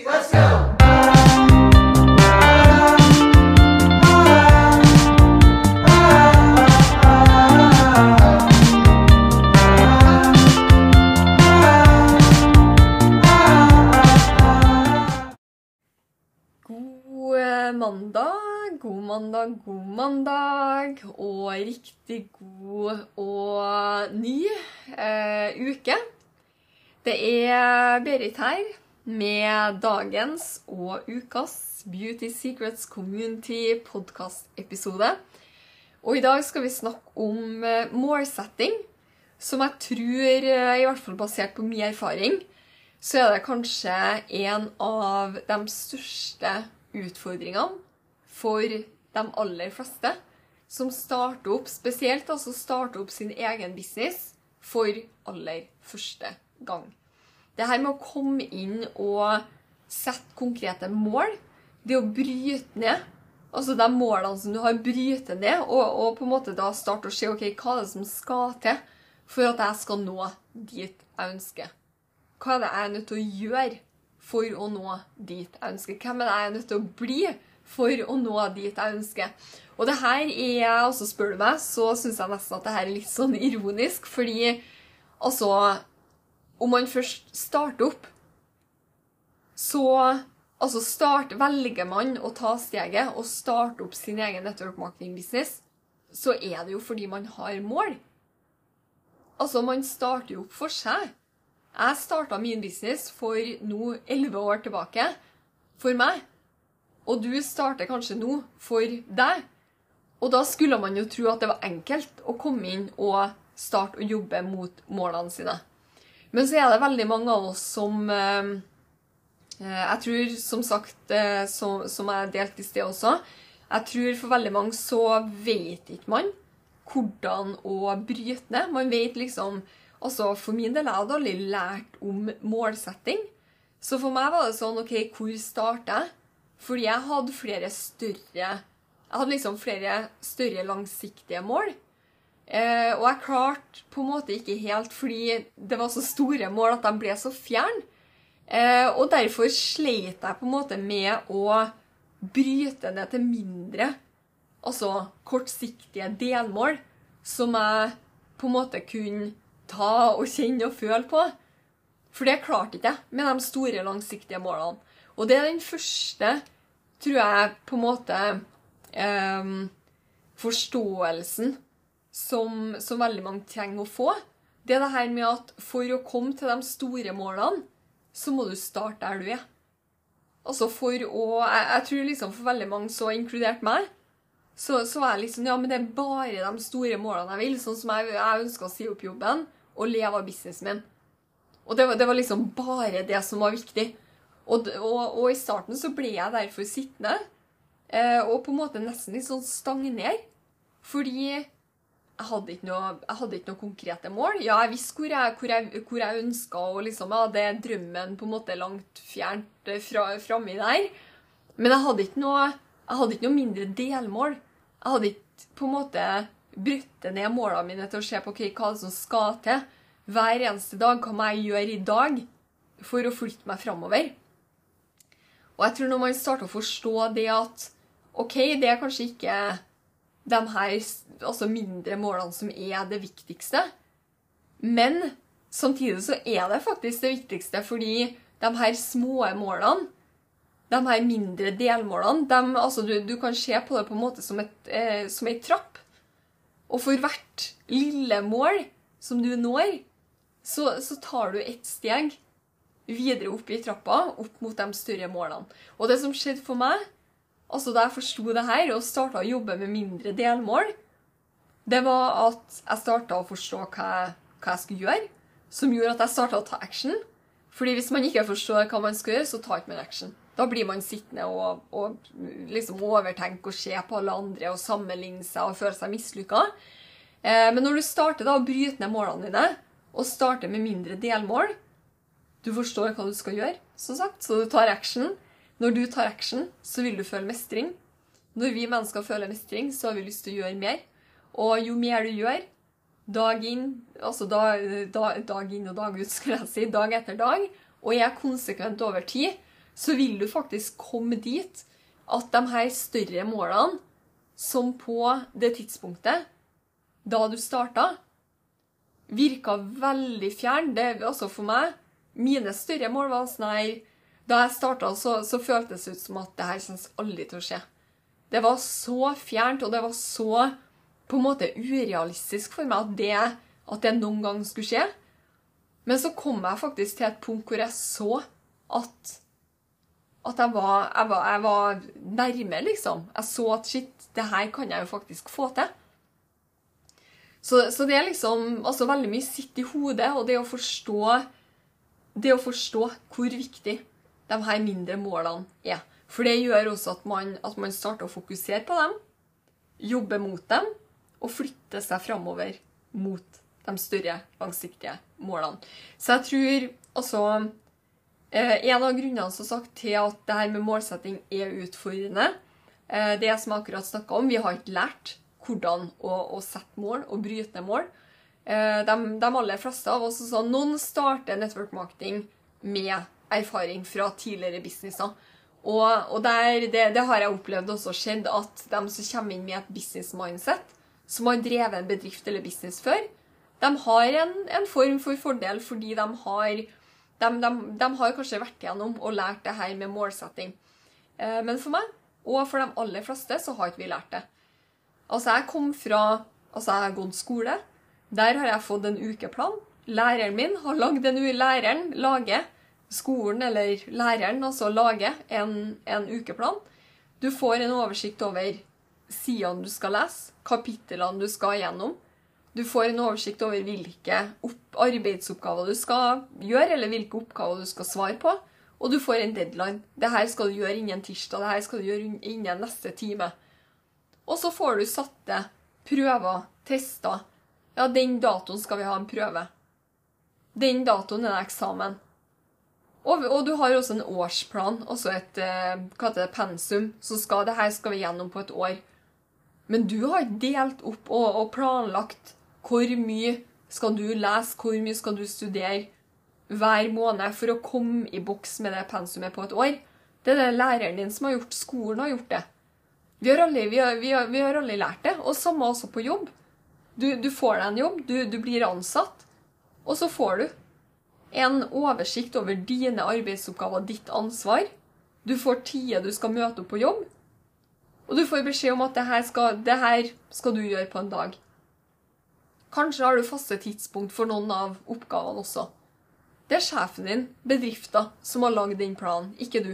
[0.00, 0.76] let's go!
[16.64, 24.46] God eh, mandag, god mandag, god mandag, og riktig god og ny
[24.98, 25.96] eh, uke.
[27.04, 35.16] Det er Berit her med dagens og ukas Beauty Secrets Community podcast-episode.
[36.02, 38.74] Og i dag skal vi snakke om eh, målsetting,
[39.42, 42.38] som jeg tror, eh, i hvert fall basert på min erfaring,
[43.02, 43.96] så er det kanskje
[44.46, 46.54] en av de største
[46.94, 47.80] utfordringene
[48.30, 50.14] for de aller fleste
[50.70, 54.32] som starter opp, spesielt altså starter opp sin egen business
[54.62, 54.94] for
[55.26, 56.86] aller første gang.
[57.58, 59.42] Det her med å komme inn og
[59.92, 61.34] sette konkrete mål,
[61.84, 63.08] det å bryte ned
[63.52, 67.10] Altså de målene som du har, bryte ned, og, og på en måte da starte
[67.10, 68.80] å se ok, hva er det som skal til
[69.28, 71.74] for at jeg skal nå dit jeg ønsker
[72.42, 73.80] hva er det jeg er nødt til å gjøre
[74.22, 75.98] for å nå dit jeg ønsker?
[76.02, 77.20] Hvem er det jeg er nødt til å bli
[77.72, 79.50] for å nå dit jeg ønsker?
[79.78, 82.86] Og det her er, altså spør du meg, så syns jeg nesten at det her
[82.86, 84.52] er litt sånn ironisk, fordi
[85.22, 85.50] altså
[86.62, 88.06] Om man først starter opp,
[89.58, 89.86] så
[90.62, 95.58] altså start, velger man å ta steget og starte opp sin egen network marketing business,
[96.12, 97.96] så er det jo fordi man har mål.
[99.40, 101.10] Altså, man starter jo opp for seg.
[101.72, 105.08] Jeg starta min business for nå elleve år tilbake.
[105.82, 106.20] For meg.
[107.08, 109.42] Og du starter kanskje nå for deg.
[110.22, 113.98] Og da skulle man jo tro at det var enkelt å komme inn og starte
[113.98, 115.56] å jobbe mot målene sine.
[116.32, 118.52] Men så er det veldig mange av oss som eh,
[119.60, 123.18] Jeg tror, som sagt, eh, som, som jeg delte i sted også
[123.68, 125.02] Jeg tror for veldig mange så
[125.44, 126.32] vet ikke man
[126.92, 128.72] hvordan å bryte ned.
[128.74, 129.62] Man vet liksom
[130.02, 133.20] Altså, For min del jeg hadde aldri lært om målsetting.
[133.78, 136.10] Så for meg var det sånn OK, hvor starter jeg?
[136.62, 139.94] Fordi jeg hadde flere større Jeg hadde liksom flere
[140.24, 141.70] større langsiktige mål.
[142.46, 146.76] Eh, og jeg klarte på en måte ikke helt fordi det var så store mål
[146.76, 147.86] at de ble så fjerne.
[148.52, 151.62] Eh, og derfor sleit jeg på en måte med å
[152.22, 153.92] bryte ned til mindre,
[154.62, 156.76] altså kortsiktige delmål,
[157.24, 157.94] som jeg
[158.38, 159.30] på en måte kunne
[159.70, 161.24] ta og kjenne og føle på.
[162.12, 164.76] For det klarte ikke jeg med de store, langsiktige målene.
[165.16, 166.34] Og det er den første,
[167.00, 168.18] tror jeg, på en måte
[168.92, 169.52] eh,
[170.42, 171.56] forståelsen
[172.12, 174.10] som, som, veldig mange trenger å få.
[174.62, 177.64] Det er det her med at for å komme til de store målene,
[178.12, 179.42] så må du starte der du er.
[180.42, 183.88] Altså for å Jeg, jeg tror liksom for veldig mange, så inkludert meg,
[184.58, 187.58] så, så var jeg liksom Ja, men det er bare de store målene jeg vil.
[187.62, 190.82] Sånn som jeg, jeg ønska å si opp jobben og leve av businessen min.
[191.64, 193.92] Og det var, det var, liksom bare det som var viktig.
[194.44, 197.14] Og, og, og, i starten så ble jeg derfor sittende
[197.86, 200.18] eh, og på en måte nesten litt sånn stagnere.
[200.82, 201.38] Fordi
[202.22, 204.38] jeg hadde noe, jeg hadde ikke noe konkrete mål.
[204.44, 208.28] Ja, jeg visste hvor jeg, hvor jeg, jeg ønska, å liksom, Jeg er drømmen på
[208.28, 210.86] en måte langt fjernt fra, framme der.
[211.58, 212.46] Men jeg hadde, noe,
[212.86, 214.38] jeg hadde ikke noe mindre delmål.
[214.38, 216.06] Jeg hadde ikke på en måte
[216.52, 219.62] brutt ned målene mine til å se på okay, hva som skal til
[220.12, 221.02] hver eneste dag.
[221.02, 222.22] Hva må jeg gjøre i dag
[222.86, 224.12] for å flytte meg framover?
[225.58, 227.68] Og jeg tror når man starter å forstå det at
[228.22, 229.36] OK, det er kanskje ikke
[230.24, 230.74] de her
[231.20, 233.64] altså mindre målene som er det viktigste,
[234.62, 235.00] men
[235.50, 237.96] samtidig så er det faktisk det viktigste, fordi
[238.42, 239.88] de her små målene
[240.72, 244.24] de her mindre delmålene de, altså du, du, kan se på det på en måte
[244.24, 245.80] som, et, eh, som ei trapp.
[246.72, 248.62] Og for hvert lille mål
[249.02, 249.82] som du når,
[250.42, 252.14] så, så tar du ett steg
[252.88, 255.44] videre opp i trappa, opp mot de større målene.
[255.78, 256.80] Og det som skjedde for meg,
[257.52, 260.72] altså da jeg forsto det her og starta å jobbe med mindre delmål,
[261.68, 265.08] det var at jeg starta å forstå hva jeg, hva jeg skulle gjøre,
[265.52, 266.96] som gjorde at jeg starta å ta action.
[267.52, 270.14] Fordi hvis man ikke forstår hva man skal gjøre, så tar ikke man action.
[270.38, 271.98] Da blir man sittende og, og
[272.50, 276.46] liksom overtenke og se på alle andre og sammenligne seg og føle seg mislykka.
[277.20, 279.44] Eh, men når du starter da å bryte ned målene dine,
[279.92, 281.50] og starter med mindre delmål
[282.42, 285.12] Du forstår hva du skal gjøre, som sagt, så du tar action.
[285.62, 287.68] Når du tar action, så vil du føle mestring.
[288.34, 290.80] Når vi mennesker føler mestring, så har vi lyst til å gjøre mer.
[291.38, 292.40] Og jo mer du gjør,
[293.06, 293.68] dag inn,
[294.02, 297.46] altså dag, dag, dag inn og dag ut, skulle jeg si, dag etter dag,
[297.82, 299.38] og er konsekvent over tid,
[299.78, 301.62] så vil du faktisk komme dit
[302.12, 303.78] at de her større målene,
[304.34, 304.98] som på
[305.38, 306.26] det tidspunktet
[307.06, 307.92] da du starta,
[309.12, 310.72] virka veldig fjern.
[310.74, 311.78] Det, altså for meg
[312.12, 313.68] Mine større mål var sånn her
[314.32, 317.38] Da jeg starta, så, så føltes det ut som at det her kommer aldri til
[317.38, 317.58] å skje.
[318.32, 320.46] Det var så fjernt, og det var så
[321.10, 323.18] på en måte urealistisk for meg at det,
[323.76, 324.86] at det noen gang skulle skje.
[325.84, 328.22] Men så kom jeg faktisk til et punkt hvor jeg så
[328.72, 329.18] at
[330.22, 331.80] at jeg var, jeg var, jeg var
[332.22, 333.00] nærme, liksom.
[333.10, 335.70] Jeg så at shit, det her kan jeg jo faktisk få til.
[337.42, 341.00] Så, så, det er liksom altså veldig mye sitt i hodet, og det å forstå
[342.22, 342.86] det å forstå
[343.16, 343.80] hvor viktig
[344.32, 345.82] de her mindre målene er.
[346.12, 348.98] For det gjør også at man, at man starter å fokusere på dem,
[349.92, 350.68] jobbe mot dem
[351.22, 352.58] og flytte seg framover
[352.98, 355.60] mot de større, langsiktige målene.
[355.96, 356.68] Så jeg tror
[356.98, 357.22] altså
[358.30, 362.32] eh, En av grunnene som sagt, til at det her med målsetting er utfordrende,
[362.88, 366.80] eh, det som jeg akkurat snakka om, vi har ikke lært hvordan å, å sette
[366.80, 367.88] mål og bryte ned mål.
[368.44, 372.24] Eh, de, de, aller fleste av oss så Noen starter network marketing
[372.62, 373.06] med
[373.38, 375.14] erfaring fra tidligere businesser.
[375.62, 379.44] Og, og der, det, det, har jeg opplevd også skjedd, at de som kommer inn
[379.46, 380.62] med et business mindset,
[381.06, 382.98] som har drevet en bedrift eller business før,
[383.62, 386.62] de har en, en form for fordel fordi de har,
[387.22, 390.50] de, de, de har kanskje vært igjennom og lært det her med målsetting.
[391.18, 391.86] Eh, men for meg,
[392.26, 394.22] og for de aller fleste, så har ikke vi lært det.
[395.12, 396.02] Altså, jeg kom fra
[396.52, 397.52] Altså, jeg har gått skole.
[398.12, 399.54] Der har jeg fått en ukeplan.
[399.88, 402.44] Læreren min har lagd en Læreren lager
[402.92, 406.60] skolen eller læreren altså lager en, en ukeplan.
[407.22, 408.58] Du får en oversikt over
[409.12, 411.96] sidene du skal lese, kapitlene du skal gjennom.
[412.52, 414.18] Du får en oversikt over hvilke
[414.76, 418.34] arbeidsoppgaver du skal gjøre, eller hvilke oppgaver du skal svare på.
[418.82, 419.80] Og du får en deadline.
[419.94, 421.40] Det her skal du gjøre innen tirsdag.
[421.40, 423.30] Det her skal du gjøre innen neste time.
[424.26, 425.38] Og så får du satte
[425.88, 427.22] prøver, tester.
[427.78, 429.46] Ja, den datoen skal vi ha en prøve.
[430.52, 431.96] Den datoen er det eksamen.
[433.02, 435.80] Og, og, du har også en årsplan, også et eh,
[436.14, 436.92] det, pensum.
[437.02, 438.76] Så skal det her skal vi gjennom på et år.
[439.66, 443.40] Men du har delt opp og, og planlagt hvor mye
[443.72, 445.88] skal du lese, hvor mye skal du studere
[446.52, 449.78] hver måned for å komme i boks med det pensumet på et år.
[450.22, 451.56] Det er det læreren din som har gjort.
[451.56, 452.42] Skolen har gjort det.
[453.22, 455.16] Vi har aldri, vi har, vi har, vi har aldri lært det.
[455.22, 456.28] Og samme også på jobb.
[456.94, 459.24] Du, du får deg en jobb, du, du, blir ansatt,
[459.86, 460.42] og så får du
[461.32, 464.66] en oversikt over dine arbeidsoppgaver, ditt ansvar.
[465.24, 467.04] Du får tider du skal møte opp på jobb,
[468.08, 471.00] og du får beskjed om at det her skal, det her skal du gjøre på
[471.00, 471.36] en dag.
[472.72, 475.68] Kanskje har du faste tidspunkt for noen av oppgavene også.
[476.48, 479.72] Det er sjefen din, bedriften, som har lagd den planen, ikke du.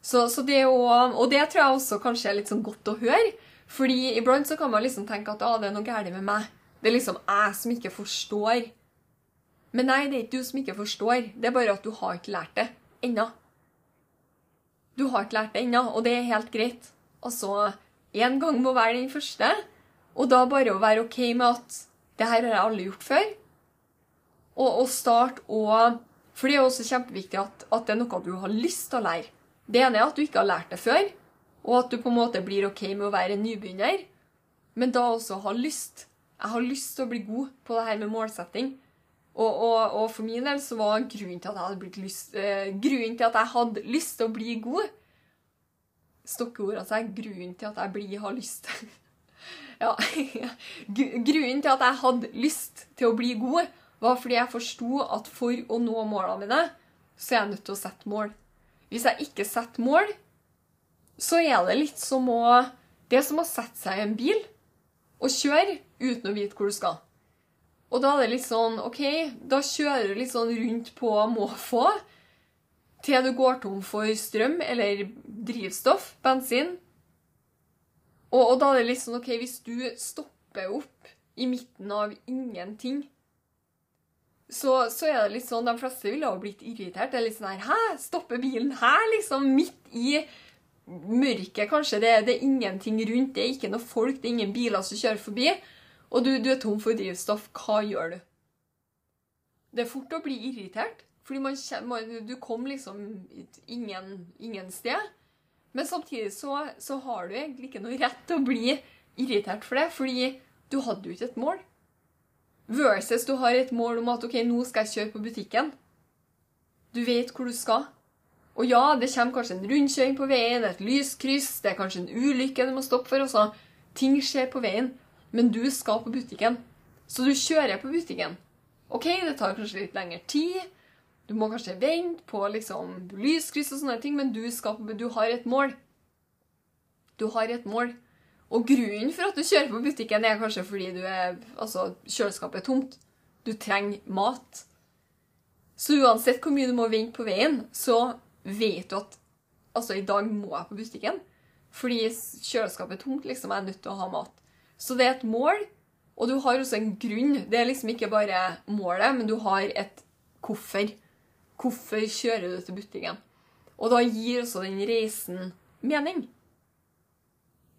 [0.00, 2.96] Så, så det å, og det tror jeg også kanskje er litt sånn godt å
[3.00, 3.34] høre.
[3.68, 6.46] Fordi iblant så kan man liksom tenke at ah, det er noe galt med meg.
[6.80, 8.68] Det er liksom jeg som ikke forstår.
[9.76, 11.32] Men nei, det er ikke du som ikke forstår.
[11.36, 12.68] Det er bare at du har ikke lært det
[13.04, 13.28] ennå.
[14.98, 16.88] Du har ikke lært det ennå, og det er helt greit.
[17.22, 17.72] Altså,
[18.14, 19.50] én gang må være den første.
[20.18, 21.82] Og da bare å være OK med at
[22.18, 23.28] det her har jeg aldri gjort før.
[24.58, 25.62] Og, og start å
[26.38, 29.06] For det er også kjempeviktig at, at det er noe du har lyst til å
[29.08, 29.30] lære.
[29.66, 31.08] Det ene er at du ikke har lært det før,
[31.66, 34.04] og at du på en måte blir OK med å være en nybegynner.
[34.78, 36.06] Men da også ha lyst.
[36.38, 38.70] Jeg har lyst til å bli god på det her med målsetting.
[39.38, 43.36] Og, og, og for min del så var grunnen til lyst, eh, grunnen til at
[43.38, 44.88] jeg hadde lyst til å bli god
[46.28, 48.66] Stokkeord altså er grunnen til at jeg blir har lyst
[49.78, 49.92] Ja.
[51.28, 53.68] grunnen til at jeg hadde lyst til å bli god,
[54.02, 56.58] var fordi jeg forsto at for å nå målene mine,
[57.14, 58.32] så er jeg nødt til å sette mål.
[58.90, 60.10] Hvis jeg ikke setter mål,
[61.14, 62.42] så er det litt som å
[63.08, 64.36] Det er som å sette seg i en bil
[65.22, 66.98] og kjøre uten å vite hvor du skal.
[67.88, 69.00] Og da er det litt sånn OK,
[69.48, 71.86] da kjører du litt sånn rundt på måfå
[73.06, 76.74] til du går tom for strøm eller drivstoff, bensin.
[78.28, 82.12] Og, og da er det litt sånn OK, hvis du stopper opp i midten av
[82.26, 83.06] ingenting
[84.48, 87.12] så, så, er det litt sånn De fleste ville ha blitt irritert.
[87.12, 87.96] Det er litt sånn her Hæ?
[88.00, 89.44] Stopper bilen her, liksom?
[89.52, 90.22] Midt i
[90.88, 92.00] mørket, kanskje.
[92.00, 93.34] Det, det, er ingenting rundt.
[93.36, 94.22] Det er ikke noe folk.
[94.22, 95.50] Det er ingen biler som kjører forbi.
[96.10, 97.50] Og du, du er tom for drivstoff.
[97.56, 98.18] Hva gjør du?
[99.76, 101.04] Det er fort å bli irritert.
[101.28, 103.02] Fordi man, man, du kom liksom
[103.66, 105.10] ingen, ingen sted.
[105.76, 108.78] Men samtidig så, så har du egentlig ikke noe rett til å bli
[109.20, 110.30] irritert for det, fordi
[110.72, 111.60] du hadde jo ikke et mål.
[112.68, 115.70] Versus du har et mål om at ok, nå skal jeg kjøre på butikken.
[116.96, 117.84] Du vet hvor du skal.
[118.58, 122.10] Og ja, det kommer kanskje en rundkjøring på veien, et lyskryss, det er kanskje en
[122.10, 123.22] ulykke du må stoppe for.
[123.22, 123.50] Også.
[123.94, 124.94] Ting skjer på veien,
[125.30, 126.58] men du skal på butikken.
[127.08, 128.36] Så du kjører på butikken.
[128.88, 130.60] OK, det tar kanskje litt lengre tid.
[131.28, 135.32] Du må kanskje vente på liksom, lyskryss og sånne ting, men du, skal, du har
[135.32, 135.74] et mål.
[137.20, 137.92] Du har et mål.
[138.48, 142.62] Og grunnen for at du kjører på butikken, er kanskje fordi du er, altså, kjøleskapet
[142.62, 142.96] er tomt.
[143.44, 144.64] Du trenger mat.
[145.78, 149.18] Så uansett hvor mye du må vente på veien, så vet du at
[149.76, 151.20] altså, i dag må jeg på butikken.
[151.68, 154.37] Fordi kjøleskapet er tomt, liksom, jeg er nødt til å ha mat.
[154.78, 155.64] Så det er et mål,
[156.18, 157.34] og du har også en grunn.
[157.50, 160.04] Det er liksom ikke bare målet, men du har et
[160.44, 160.90] hvorfor.
[161.58, 163.18] Hvorfor kjører du til butikken?
[163.78, 166.28] Og da gir også den reisen mening.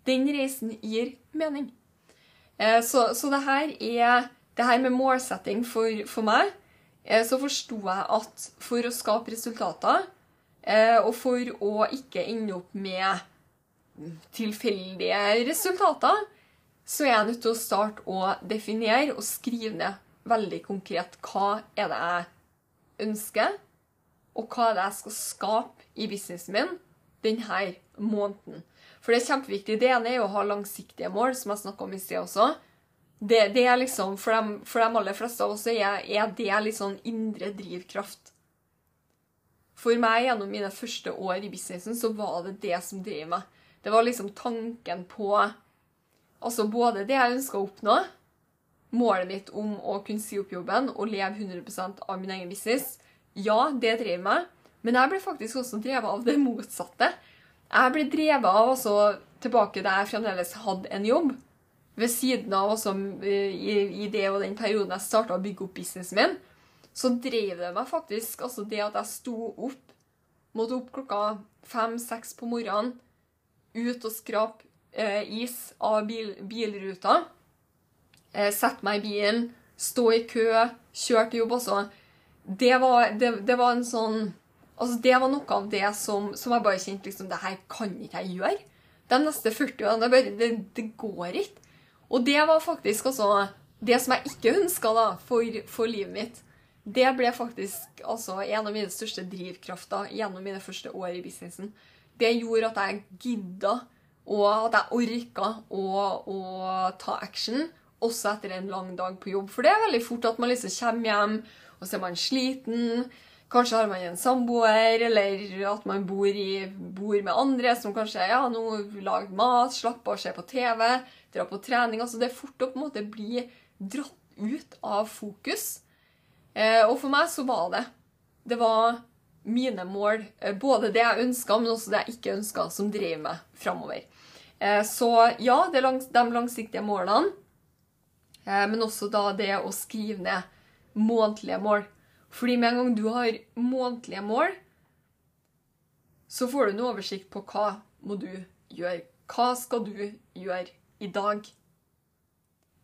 [0.08, 1.70] Den reisen gir mening.
[2.60, 4.30] Eh, så, så det her er
[4.60, 6.52] det her med målsetting for, for meg,
[7.06, 10.04] eh, så forsto jeg at for å skape resultater,
[10.64, 13.24] eh, og for å ikke ende opp med
[14.36, 16.20] tilfeldige resultater,
[16.90, 21.60] så er jeg nødt til å starte å definere og skrive ned veldig konkret hva
[21.78, 23.58] er det jeg ønsker,
[24.40, 26.74] og hva er det jeg skal skape i businessen min
[27.26, 27.60] denne
[28.00, 28.64] måneden.
[29.04, 29.78] For det er kjempeviktig.
[29.80, 32.50] Det ene er å ha langsiktige mål, som jeg snakka om i sted også.
[33.20, 36.52] Det, det, er liksom, for de, for de, aller fleste av oss er, er det
[36.64, 38.34] litt sånn indre drivkraft.
[39.80, 43.44] For meg gjennom mine første år i businessen så var det det som drev meg.
[43.84, 45.34] Det var liksom tanken på
[46.40, 47.98] Altså både det jeg ønska å oppnå,
[48.96, 52.98] målet mitt om å kunne si opp jobben og leve 100% av min egen business.
[53.38, 54.48] Ja, det drev meg,
[54.82, 57.12] men jeg ble faktisk også drevet av det motsatte.
[57.70, 58.96] Jeg ble drevet av også
[59.44, 61.34] tilbake da jeg fremdeles hadde en jobb.
[62.00, 62.96] Ved siden av også
[63.28, 66.38] eh, i, det og den perioden jeg starta å bygge opp businessen min,
[66.96, 69.94] så drev det meg faktisk altså det at jeg sto opp,
[70.56, 71.20] måtte opp klokka
[71.68, 72.96] fem-seks på morgenen,
[73.76, 77.24] ut og skrape is av bil, bilruta,
[78.34, 79.48] eh, sette meg i bilen,
[79.80, 80.50] stå i kø,
[80.94, 81.84] kjøre til jobb også.
[82.44, 84.22] Det var, det, det var en sånn
[84.80, 87.92] Altså, Det var noe av det som, som jeg bare kjente liksom, det her kan
[88.00, 88.62] ikke jeg gjøre.
[89.12, 91.66] De neste 40 årene det, det, det, går ikke.
[92.08, 94.94] Og det var faktisk altså Det som jeg ikke ønska
[95.28, 96.40] for, for, livet mitt,
[96.84, 101.74] det ble faktisk altså, en av mine største drivkrafter gjennom mine første år i businessen.
[102.20, 103.76] Det gjorde at jeg gidda,
[104.30, 105.86] og at jeg orka å,
[106.30, 106.40] å
[107.02, 107.66] ta action,
[108.00, 109.50] også etter en lang dag på jobb.
[109.52, 111.34] For det er veldig fort at man liksom kommer hjem,
[111.80, 113.10] og så er man sliten.
[113.50, 118.30] Kanskje har man en samboer, eller at man bor, i, bor med andre som kanskje
[118.30, 118.64] ja, nå
[119.02, 120.86] lager mat, slapper av, ser på TV,
[121.34, 122.04] drar på trening.
[122.04, 123.48] altså Det er fort å på en måte bli
[123.80, 125.82] dratt ut av fokus.
[126.54, 127.82] Eh, og for meg så var det
[128.50, 129.02] Det var
[129.44, 133.20] mine mål, eh, både det jeg ønska, men også det jeg ikke ønska, som drev
[133.22, 134.06] meg framover.
[134.60, 137.32] Eh, så ja, det er langs, de langsiktige målene,
[138.44, 141.86] eh, men også da det å skrive ned månedlige mål.
[142.30, 144.52] Fordi med en gang du har månedlige mål,
[146.30, 148.30] så får du en oversikt på hva må du
[148.70, 149.08] gjøre.
[149.30, 149.96] Hva skal du
[150.38, 150.68] gjøre
[151.00, 151.46] i dag?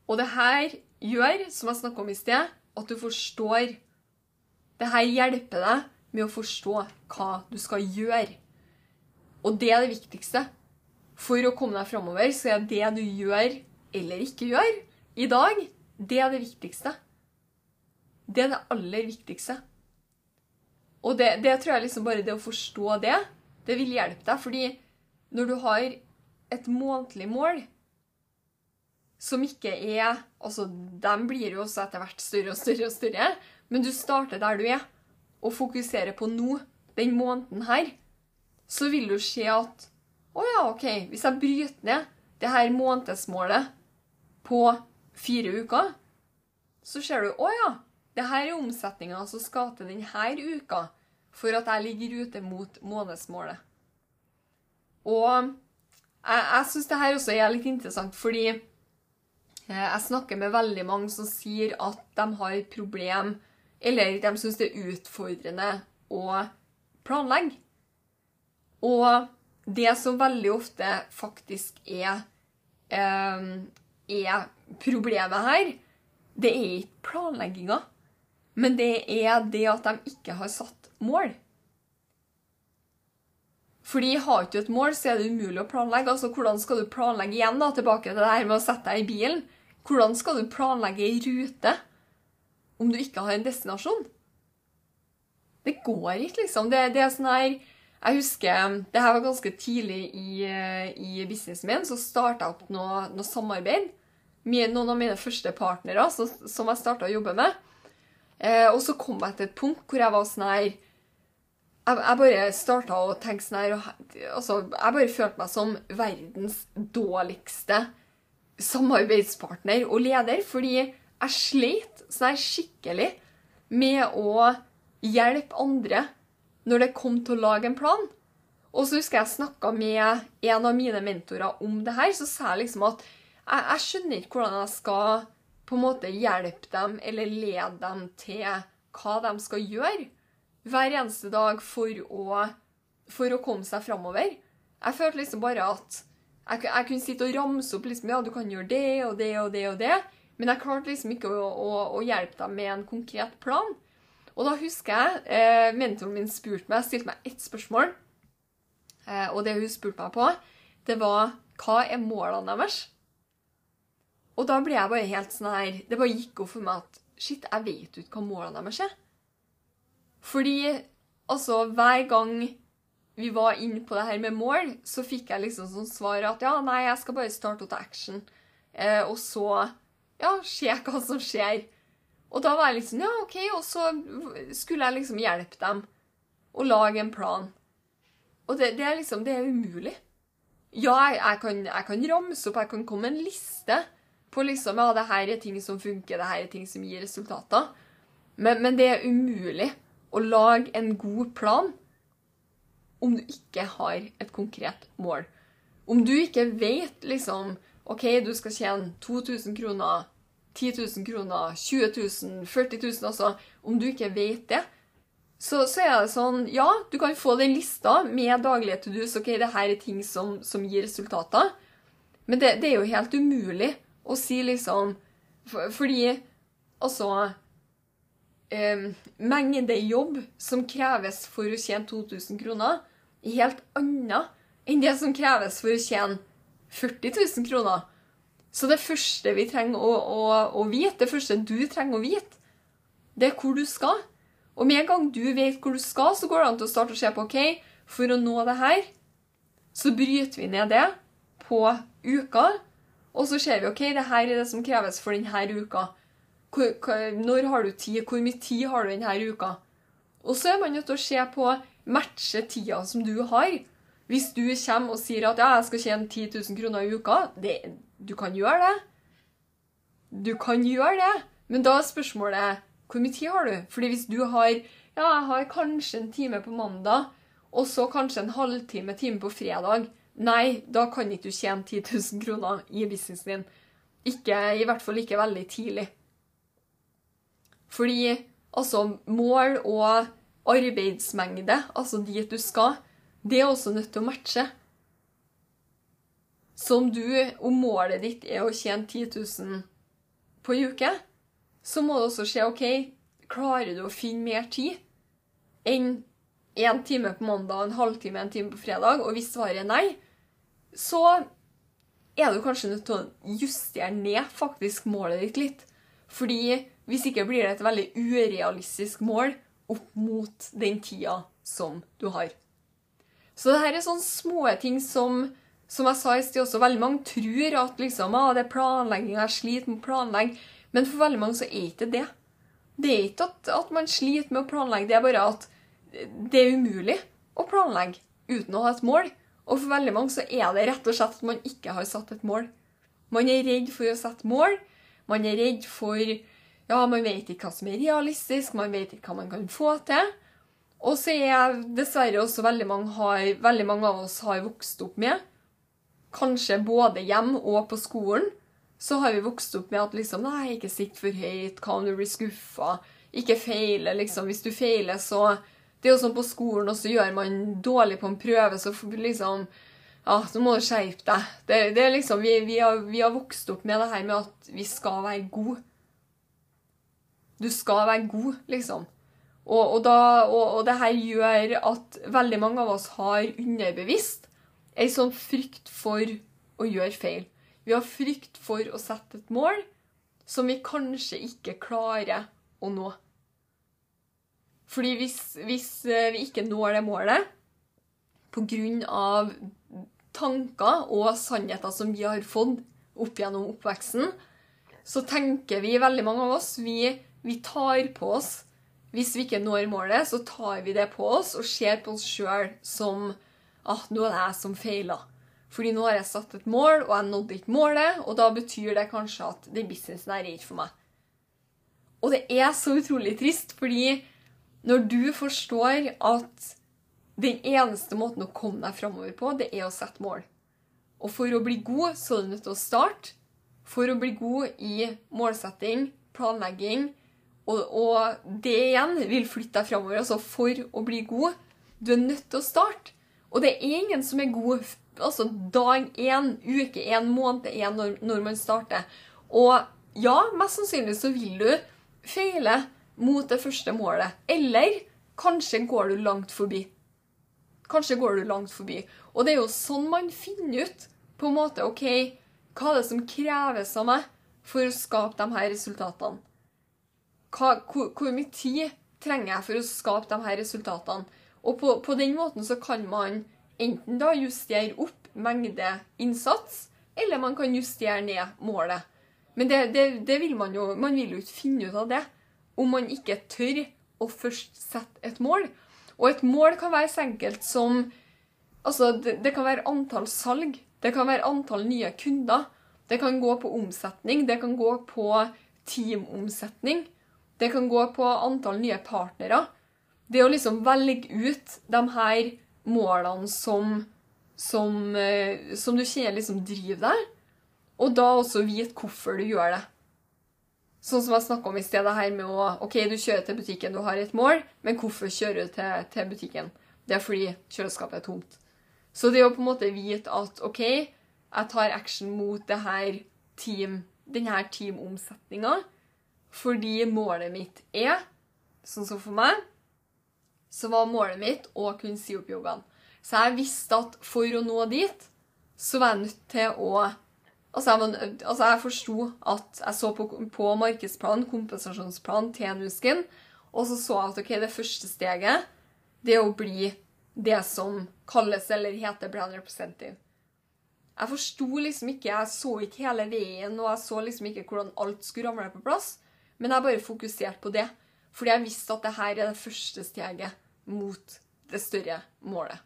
[0.08, 3.76] Og det her gjør, som jeg snakka om i sted, at du forstår
[4.76, 6.74] Det her hjelper deg med å forstå
[7.16, 8.34] hva du skal gjøre.
[9.48, 10.42] Og det er det viktigste.
[11.16, 13.60] For å komme deg framover, så er det du gjør
[13.96, 14.72] eller ikke gjør
[15.16, 15.62] i dag,
[15.96, 16.92] det er det viktigste.
[18.28, 19.56] Det er det aller viktigste.
[21.06, 23.16] Og det, det, tror jeg liksom bare det å forstå det,
[23.68, 24.42] det vil hjelpe deg.
[24.42, 24.66] Fordi
[25.38, 25.86] når du har
[26.56, 27.64] et månedlig mål
[29.22, 33.30] som ikke er Altså, de blir jo også etter hvert større og større og større,
[33.74, 34.84] men du starter der du er,
[35.42, 36.60] og fokuserer på nå,
[36.94, 37.88] den måneden her,
[38.70, 39.88] så vil du se at
[40.36, 42.08] Å ja, OK, hvis jeg bryter ned
[42.44, 43.70] det her månedsmålet
[44.46, 44.62] på
[45.16, 45.94] fire uker,
[46.84, 47.70] så ser du Å ja,
[48.20, 50.88] her er omsetninga som skal til denne uka
[51.36, 53.58] for at jeg ligger ute mot månedsmålet.
[55.06, 55.32] Og
[56.26, 58.62] jeg, jeg syns dette også er litt interessant, fordi eh,
[59.70, 63.36] jeg snakker med veldig mange som sier at de har et problem,
[63.82, 65.70] eller de syns det er utfordrende
[66.10, 66.40] å
[67.06, 67.60] planlegge.
[68.86, 69.28] Og
[69.66, 72.22] det som veldig ofte faktisk er,
[72.90, 73.48] eh,
[74.08, 74.46] er
[74.80, 75.74] problemet her,
[76.36, 77.80] det er ikke planlegginga.
[78.56, 81.34] Men det er det at de ikke har satt mål.
[83.86, 86.10] Fordi har du ikke et mål, så er det umulig å planlegge.
[86.10, 89.04] Altså, Hvordan skal du planlegge igjen da, tilbake til det her med å sette deg
[89.04, 89.44] i bilen?
[89.86, 91.76] Hvordan skal du planlegge ei rute
[92.82, 94.08] om du ikke har en destinasjon?
[95.66, 96.72] Det går ikke, liksom.
[96.74, 97.60] Det, det er sånn her
[98.06, 101.86] Jeg husker Det her var ganske tidlig i, eh, i businessen min.
[101.86, 103.90] Så starta jeg opp noe, noe samarbeid
[104.46, 107.56] med noen av mine første partnere så, som jeg starta å jobbe med.
[108.38, 110.66] Eh, og så kom jeg til et punkt hvor jeg var sånn her
[111.86, 113.76] jeg, jeg bare starta å tenke sånn her
[114.34, 117.86] altså, Jeg bare følte meg som verdens dårligste
[118.62, 120.42] samarbeidspartner og leder.
[120.46, 123.10] Fordi jeg sleit sånn her skikkelig
[123.74, 124.52] med å
[125.06, 126.06] hjelpe andre
[126.66, 128.08] når det kom til å lage en plan.
[128.76, 132.12] Og så husker jeg snakka med en av mine mentorer om det her.
[132.18, 135.26] Så sa jeg liksom at jeg, jeg, skjønner ikke hvordan jeg skal
[135.66, 138.44] på en måte hjelpe dem eller lede dem til
[138.96, 140.10] hva de skal gjøre
[140.66, 142.44] hver eneste dag for å,
[143.12, 144.34] for å komme seg framover.
[144.36, 148.32] Jeg følte liksom bare at jeg, jeg, kunne sitte og ramse opp liksom, ja, du
[148.34, 149.96] kan gjøre det og det og det og det,
[150.38, 153.74] men jeg klarte liksom ikke å, å, å hjelpe dem med en konkret plan.
[154.36, 157.94] Og da husker jeg eh, mentoren min spurte meg, stilte meg ett spørsmål.
[159.08, 160.28] Eh, og det hun spurte meg på,
[160.86, 162.82] det var hva er målene deres?
[164.36, 167.00] Og da ble jeg bare helt sånn her Det bare gikk opp for meg at
[167.16, 168.92] shit, jeg vet ikke hva målene deres er.
[170.26, 170.58] Fordi
[171.32, 172.34] altså, hver gang
[173.16, 176.44] vi var inne på det her med mål, så fikk jeg liksom sånn svar at
[176.44, 178.20] ja, nei, jeg skal bare starte til action.
[178.74, 179.48] Eh, og så
[180.20, 181.64] ja, se hva som skjer.
[182.36, 183.38] Og da var jeg liksom Ja, OK.
[183.58, 183.92] Og så
[184.54, 185.86] skulle jeg liksom hjelpe dem
[186.56, 187.48] å lage en plan.
[188.46, 189.96] Og det, det er liksom Det er umulig.
[190.76, 193.80] Ja, jeg, jeg, kan, jeg, kan, ramse opp, jeg kan komme med en liste
[194.36, 197.04] på liksom Ja, det her er ting som funker, det her er ting som gir
[197.06, 197.70] resultater.
[198.36, 199.70] Men, men det er umulig
[200.12, 201.72] å lage en god plan
[203.04, 205.24] om du ikke har et konkret mål.
[205.88, 210.08] Om du ikke vet liksom OK, du skal tjene 2000 kroner
[210.56, 214.64] 10 000 kroner, 20 000, 40 000 også, Om du ikke vet det,
[215.38, 219.16] så, så, er det sånn Ja, du kan få den lista med daglige to do's.
[219.20, 221.52] Ok, det her er ting som, som gir resultater.
[222.26, 224.96] Men det, det, er jo helt umulig å si liksom
[225.46, 226.16] for, Fordi
[226.82, 227.10] altså
[228.50, 232.80] eh, Mengde jobb som kreves for å tjene 2000 kroner,
[233.26, 234.32] er helt annet
[234.66, 236.18] enn det som kreves for å tjene
[236.74, 237.86] 40 000 kroner.
[238.56, 242.40] Så det første vi trenger å, å, å, vite, det første du trenger å vite,
[243.16, 244.00] det er hvor du skal.
[244.56, 246.72] Og med en gang du vet hvor du skal, så går det an til å
[246.72, 247.36] starte å se på OK,
[247.86, 248.88] for å nå det her,
[249.76, 250.86] så bryter vi ned det
[251.44, 251.60] på
[252.08, 252.48] uka.
[253.16, 255.90] Og så ser vi OK, det her er det som kreves for denne uka.
[256.56, 256.72] Hvor,
[257.20, 258.06] når har du tid?
[258.08, 259.58] Hvor mye tid har du denne uka?
[260.24, 261.52] Og så er man nødt til å se på
[261.92, 263.52] matche tida som du har.
[264.08, 267.18] Hvis du kommer og sier at ja, jeg skal tjene 10 000 kroner i uka,
[267.42, 267.58] det,
[268.00, 268.76] du kan gjøre det.
[270.26, 271.14] Du kan gjøre det,
[271.48, 273.56] men da er spørsmålet hvor mye tid har du?
[273.70, 274.50] Fordi hvis du har
[274.96, 277.10] ja, jeg har kanskje en time på mandag,
[277.52, 281.82] og så kanskje en halvtime time på fredag Nei, da kan ikke du tjene 10
[281.92, 283.42] 000 kroner i businessen din.
[284.08, 285.90] Ikke, I hvert fall ikke veldig tidlig.
[287.68, 288.14] Fordi
[288.56, 290.08] altså mål og
[290.48, 292.78] arbeidsmengde, altså dit du skal,
[293.30, 294.46] det er også nødt til å matche
[296.56, 297.04] som du,
[297.44, 299.64] om målet ditt er å tjene 10 000
[300.46, 300.92] på ei uke,
[301.66, 302.64] så må det også se OK,
[303.32, 304.80] klarer du å finne mer tid
[305.68, 305.98] enn
[306.56, 309.02] én time på mandag, en halvtime, en time på fredag?
[309.04, 309.98] Og hvis svaret er nei,
[310.72, 311.02] så
[312.16, 315.66] er du kanskje nødt til å justere ned faktisk målet ditt litt.
[316.08, 319.34] Fordi hvis ikke blir det et veldig urealistisk mål
[319.74, 322.30] opp mot den tida som du har.
[323.36, 325.26] Så det her er sånne små ting som
[325.72, 329.16] som jeg sa i sted også, veldig mange tror at liksom, ah, det er planlegging,
[329.18, 330.38] jeg sliter med å planlegge.
[330.76, 332.06] Men for veldig mange så er ikke det.
[332.76, 335.48] Det er ikke at, at, man sliter med å planlegge, det er bare at
[335.96, 336.98] det er umulig
[337.40, 339.10] å planlegge uten å ha et mål.
[339.46, 342.12] Og for veldig mange så er det rett og slett at man ikke har satt
[342.14, 342.50] et mål.
[343.14, 344.58] Man er redd for å sette mål.
[345.10, 346.02] Man er redd for
[346.66, 349.76] Ja, man vet ikke hva som er realistisk, man vet ikke hva man kan få
[349.86, 350.08] til.
[350.82, 354.98] Og så er dessverre også veldig mange, har, veldig mange av oss har vokst opp
[355.02, 355.22] med
[356.16, 358.30] kanskje både hjem og på skolen,
[358.78, 361.62] så har vi vokst opp med at liksom Nei, ikke sitt for høyt.
[361.64, 362.78] Hva om du blir skuffa?
[363.16, 364.28] Ikke feile, liksom.
[364.30, 365.38] Hvis du feiler, så
[365.82, 368.74] Det er jo sånn på skolen, og så gjør man dårlig på en prøve, så
[368.74, 369.46] liksom
[370.06, 371.30] Ja, så må du skjerpe deg.
[371.46, 374.16] Det, det, er liksom vi, vi, har, vi, har, vokst opp med det her med
[374.16, 375.62] at vi skal være gode.
[377.42, 378.86] Du skal være god, liksom.
[379.46, 384.30] Og, og, da, og, og det her gjør at veldig mange av oss har underbevisst
[384.76, 386.04] ei sånn frykt for
[386.60, 387.26] å gjøre feil.
[387.66, 389.64] Vi har frykt for å sette et mål
[390.30, 392.28] som vi kanskje ikke klarer
[392.62, 392.92] å nå.
[394.70, 397.32] Fordi hvis, hvis eh, vi ikke når det målet,
[398.92, 399.30] av
[400.16, 402.60] tanker og sannheter som vi har fått
[402.96, 404.10] opp gjennom oppveksten,
[404.86, 406.92] så tenker vi, veldig mange av oss, vi,
[407.26, 408.44] vi tar på oss
[408.96, 412.06] Hvis vi ikke når målet, så tar vi det på oss og ser på oss
[412.08, 413.10] sjøl som
[413.66, 415.06] ah, nå er det jeg som feiler.
[415.56, 418.74] Fordi nå har jeg satt et mål, og jeg nådde ikke målet, og da betyr
[418.76, 420.74] det kanskje at den businessen her er ikke for meg.
[422.04, 424.04] Og det er så utrolig trist, fordi
[424.68, 426.50] når du forstår at
[427.22, 430.26] den eneste måten å komme deg framover på, det er å sette mål.
[431.00, 433.16] Og for å bli god, så er du nødt til å starte.
[433.66, 436.92] For å bli god i målsetting, planlegging,
[437.46, 440.02] og, og det igjen vil flytte deg framover.
[440.02, 441.38] Altså for å bli god,
[441.80, 442.94] du er nødt til å starte.
[443.32, 444.64] Og det er ingen som er god
[444.96, 448.86] altså dag én, uke én, måned én når, når man starter.
[449.30, 449.58] Og
[450.00, 451.50] ja, mest sannsynlig så vil du
[452.08, 452.62] feile
[452.96, 454.16] mot det første målet.
[454.28, 454.86] Eller
[455.20, 456.64] kanskje går du langt forbi.
[457.70, 458.84] Kanskje går du langt forbi.
[459.14, 460.88] Og det er jo sånn man finner ut
[461.20, 461.84] på en måte OK,
[462.56, 464.08] hva er det som kreves av meg
[464.46, 466.22] for å skape de her resultatene?
[467.36, 471.22] hva, hvor, hvor, mye tid trenger jeg for å skape de her resultatene?
[471.46, 473.24] Og på, på, den måten så kan man
[473.62, 475.68] enten da justere opp mengde
[476.02, 478.82] innsats, eller man kan justere ned målet.
[479.36, 482.04] Men det, det, det vil man jo Man vil jo ikke finne ut av det
[482.56, 483.66] om man ikke tør
[484.00, 485.50] å først sette et mål.
[486.00, 487.86] Og et mål kan være så enkelt som
[488.66, 490.56] Altså, det, det kan være antall salg.
[490.82, 492.48] Det kan være antall nye kunder.
[492.90, 494.24] Det kan gå på omsetning.
[494.26, 495.06] Det kan gå på
[495.70, 496.82] teamomsetning.
[497.38, 499.44] Det kan gå på antall nye partnere.
[500.12, 502.32] Det å liksom velge ut de her
[502.70, 503.80] målene som,
[504.38, 507.08] som, eh, som du kjenner liksom driver deg,
[507.82, 509.64] og da også vite hvorfor du gjør det.
[510.86, 513.40] Sånn som jeg snakka om i sted, det her med å OK, du kjører til
[513.40, 516.52] butikken, du har et mål, men hvorfor kjører du til, til butikken?
[516.86, 518.38] Det er fordi kjøleskapet er tomt.
[518.94, 523.00] Så det å på en måte vite at OK, jeg tar action mot det her
[523.36, 525.58] team, denne teamomsetninga,
[526.36, 528.06] fordi målet mitt er,
[528.64, 529.42] sånn som for meg,
[530.50, 532.64] så var målet mitt å kunne si opp jobben.
[533.06, 535.10] Så jeg visste at for å nå dit,
[535.56, 536.86] så var jeg nødt til å
[537.56, 538.96] Altså, jeg, altså jeg forsto
[539.32, 543.06] at jeg så på, på markedsplan, kompensasjonsplan til Nusken,
[543.56, 545.46] og så så jeg at ok, det første steget
[546.04, 546.74] det er å bli
[547.16, 549.96] det som kalles eller heter brand representative.
[550.96, 554.76] Jeg forsto liksom ikke, jeg så ikke hele veien, og jeg så liksom ikke hvordan
[554.80, 555.98] alt skulle ramle på plass.
[556.40, 557.66] Men jeg bare fokuserte på det,
[558.16, 560.38] fordi jeg visste at det her er det første steget
[560.72, 561.20] mot
[561.52, 562.62] det større målet.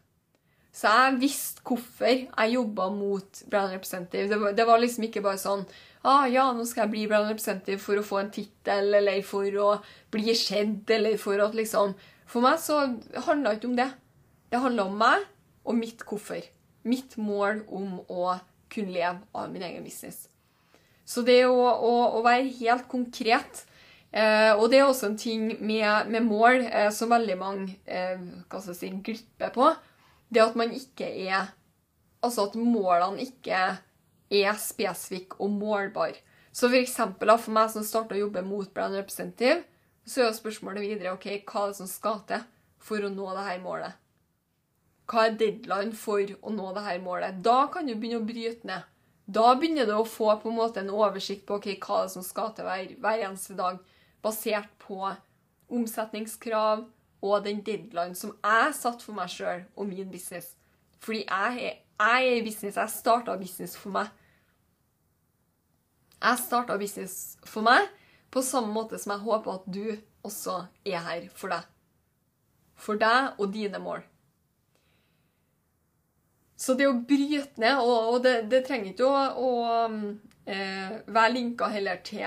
[0.72, 4.28] Så jeg visste hvorfor jeg jobba mot brand representative.
[4.30, 5.64] Det var, det var, liksom ikke bare sånn
[6.06, 9.58] ah, ja, nå skal jeg bli brand representative for å få en tittel, eller for
[9.60, 9.72] å
[10.14, 11.96] bli skjedd, eller for at liksom
[12.30, 12.76] For meg så
[13.26, 13.88] handla ikke om det.
[14.54, 15.24] Det handla om meg
[15.66, 16.44] og mitt hvorfor.
[16.86, 18.36] Mitt mål om å
[18.70, 20.28] kunne leve av min egen business.
[21.02, 23.64] Så det å, å, å være helt konkret
[24.12, 28.18] eh, Og det er også en ting med, med mål eh, som veldig mange eh,
[28.48, 29.70] hva skal jeg si, glipper på.
[30.30, 31.54] Det at man ikke er
[32.20, 33.56] Altså at målene ikke
[34.30, 36.18] er spesifikke og målbare.
[36.52, 39.62] Så for eksempel, for meg som starta å jobbe mot brand representative,
[40.04, 42.42] så er spørsmålet videre ok, hva er det som skal til
[42.82, 43.96] for å nå dette målet.
[45.10, 47.40] Hva er deadline for å nå dette målet?
[47.44, 48.86] Da kan du begynne å bryte ned.
[49.30, 52.50] Da begynner du å få på en måte en oversikt på okay, hva som skal
[52.56, 53.78] til hver, hver eneste dag,
[54.22, 55.02] basert på
[55.70, 56.84] omsetningskrav
[57.20, 60.54] og den deadline som jeg satte for meg sjøl og min business.
[61.00, 62.76] Fordi jeg er, i business.
[62.76, 64.08] Jeg starta business for meg.
[66.20, 67.88] Jeg starta business for meg
[68.30, 69.84] på samme måte som jeg håper at du
[70.24, 71.66] også er her for deg.
[72.80, 74.04] For deg og dine mål.
[76.60, 79.50] Så det å bryte ned Og, det, det, trenger ikke å, å
[80.44, 82.26] eh, være linka heller til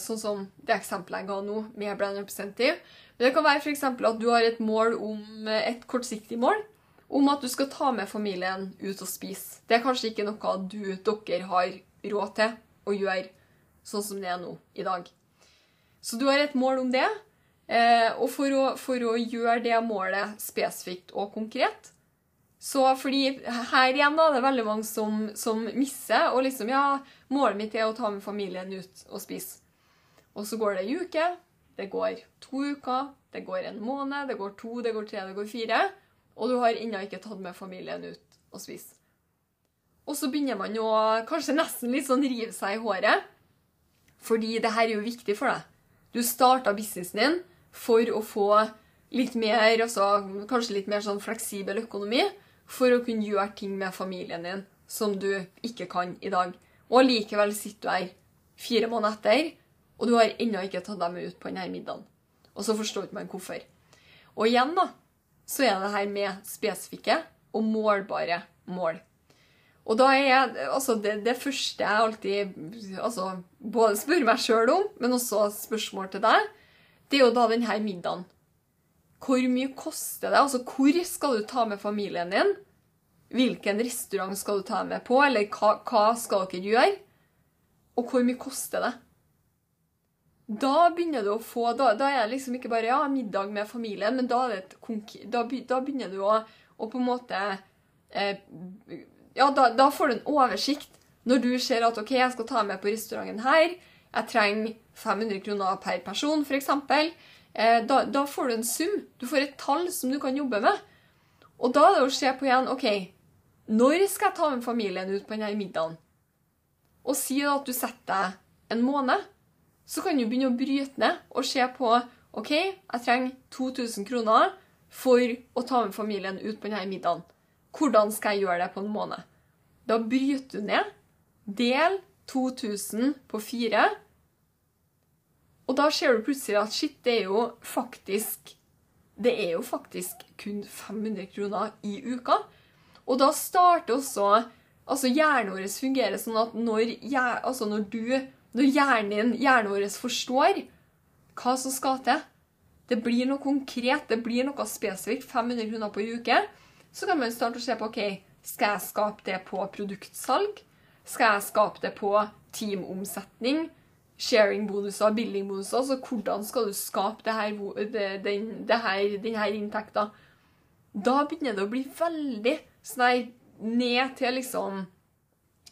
[0.00, 2.76] sånn som det eksempelet jeg ga nå, med brand representative.
[3.16, 3.84] Men det kan være f.eks.
[3.84, 6.62] at du har et mål om et kortsiktig mål
[7.14, 9.60] om at du skal ta med familien ut og spise.
[9.68, 11.74] Det er kanskje ikke noe du, dere har
[12.10, 12.56] råd til
[12.90, 13.28] å gjøre
[13.86, 15.06] sånn som det er nå i dag.
[16.04, 17.06] Så du har et mål om det.
[17.64, 21.94] Eh, og for å, for å gjøre det målet spesifikt og konkret,
[22.60, 26.30] så fordi her igjen da, det er veldig mange som, som misser.
[26.32, 26.98] Og liksom, ja,
[27.32, 29.63] målet mitt er å ta med familien ut og spise.
[30.34, 31.28] Og så går det ei uke,
[31.78, 35.36] det går to uker, det går en måned, det går to, det går tre, det
[35.36, 35.80] går fire.
[36.36, 38.96] Og du har ennå ikke tatt med familien ut og spise.
[40.04, 40.90] Og så begynner man å
[41.28, 43.24] kanskje nesten litt sånn rive seg i håret.
[44.24, 45.62] Fordi det her er jo viktig for deg.
[46.14, 47.38] Du starta businessen din
[47.74, 48.48] for å få
[49.14, 50.06] litt mer, altså
[50.50, 52.24] kanskje litt mer sånn fleksibel økonomi.
[52.66, 56.54] for å kunne gjøre ting med familien din som du ikke kan i dag.
[56.88, 58.06] Og likevel sitter du her
[58.56, 59.50] fire måneder etter,
[59.98, 62.04] og du har ennå ikke tatt dem ut på denne middagen.
[62.54, 63.62] Og så forstår ikke man hvorfor.
[64.34, 64.88] Og igjen, da,
[65.46, 67.18] så er det her med spesifikke
[67.54, 68.98] og målbare mål.
[69.84, 74.86] Og da er altså det, det første jeg alltid altså, både spør meg sjøl om,
[75.00, 76.46] men også spørsmål til deg,
[77.10, 78.24] det er jo da denne middagen.
[79.24, 80.40] Hvor mye koster det?
[80.40, 82.54] Altså, hvor skal du ta med familien din?
[83.34, 86.98] Hvilken restaurant skal du ta med på, eller hva, hva skal dere gjøre?
[88.00, 88.92] Og hvor mye koster det?
[90.46, 93.68] Da begynner du å få Da, da er det liksom ikke bare ja, middag med
[93.68, 96.42] familien, men da, da, da begynner du å,
[96.76, 97.40] å, på en måte
[98.10, 98.42] eh,
[99.34, 100.90] Ja, da, får du en oversikt.
[101.24, 103.78] Når du ser at OK, jeg skal ta med på restauranten her,
[104.14, 106.68] jeg trenger 500 kroner per person, f.eks.,
[107.56, 108.92] eh, da, da får du en sum.
[109.18, 110.82] Du får et tall som du kan jobbe med.
[111.64, 112.84] Og da er det å se på igjen OK,
[113.72, 115.96] når skal jeg ta med familien ut på denne middagen?
[117.08, 119.24] Og si at du setter deg en måned
[119.86, 121.90] så kan du begynne å bryte ned og se på
[122.34, 124.54] OK, jeg trenger 2000 kroner
[124.94, 125.20] for
[125.54, 127.22] å ta med familien ut på denne middagen.
[127.74, 129.22] Hvordan skal jeg gjøre det på en måned?
[129.86, 130.90] Da bryter du ned.
[131.44, 131.98] Del
[132.30, 133.88] 2000 på fire.
[135.68, 138.54] Og da ser du plutselig at shit, det er jo faktisk
[139.14, 142.40] Det er jo faktisk kun 500 kroner i uka.
[143.06, 144.42] Og da starter også
[144.84, 146.98] Altså, hjernen vår fungerer sånn at når,
[147.40, 148.02] altså når du
[148.54, 150.62] når hjernen hjernen vår forstår
[151.34, 152.20] hva som skal til,
[152.90, 156.38] det blir noe konkret, det blir noe spesifikt, 500 kroner på en uke,
[156.94, 158.00] så kan man starte å se på ok,
[158.44, 160.60] skal jeg skape det på produktsalg?
[161.04, 162.12] Skal jeg skape det på
[162.54, 163.66] teamomsetning?
[164.20, 165.80] Sharing-bonuser, billing-bonuser?
[165.80, 167.56] Altså hvordan skal du skape det her,
[168.24, 170.10] den, det her, denne inntekta?
[170.94, 173.32] Da begynner det å bli veldig sånn
[173.64, 174.84] ned til liksom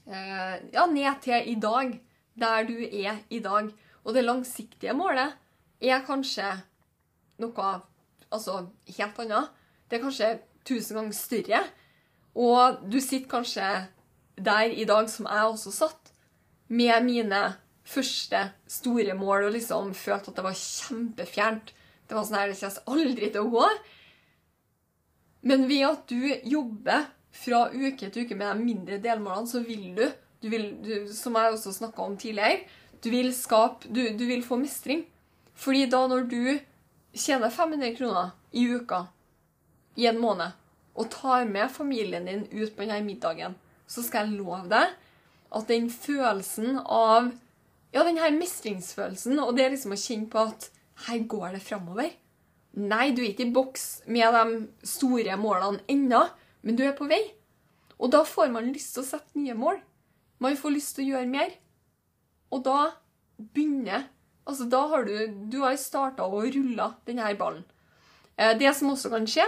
[0.08, 1.92] eh, Ja, ned til i dag
[2.38, 3.70] der du er i dag.
[4.04, 5.34] Og det langsiktige målet
[5.82, 6.48] er kanskje
[7.42, 7.68] noe
[8.30, 8.66] altså,
[8.96, 9.50] helt annet.
[9.88, 10.30] Det er kanskje
[10.66, 11.62] tusen ganger større.
[12.38, 13.68] Og du sitter kanskje
[14.40, 16.12] der i dag som jeg også satt,
[16.72, 17.40] med mine
[17.84, 21.72] første store mål og liksom følte at det var kjempefjernt.
[22.08, 23.66] Det var sånn her, det kommer aldri til å gå.
[25.50, 29.90] Men ved at du jobber fra uke til uke med de mindre delmålene, så vil
[29.96, 30.04] du
[30.42, 32.64] du vil, du, som jeg også snakka om tidligere,
[33.02, 35.04] du vil skape du, du, vil få mestring.
[35.54, 36.42] Fordi da når du
[37.14, 39.04] tjener 500 kroner i uka
[39.98, 40.58] i en måned
[40.92, 43.54] og tar med familien din ut på denne middagen,
[43.86, 44.92] så skal jeg love deg
[45.52, 47.32] at den følelsen av
[47.92, 50.70] Ja, den her mestringsfølelsen, og det liksom å kjenne på at
[51.10, 52.06] her går det framover.
[52.80, 56.22] Nei, du er ikke i boks med de store målene ennå,
[56.64, 57.20] men du er på vei.
[58.00, 59.76] Og da får man lyst til å sette nye mål.
[60.42, 61.54] Man får lyst til å gjøre mer.
[62.52, 62.80] Og da
[63.38, 64.10] begynner
[64.42, 65.12] Altså, da har du
[65.52, 67.62] Du har starta å rulle denne ballen.
[68.34, 69.44] Eh, det som også kan skje,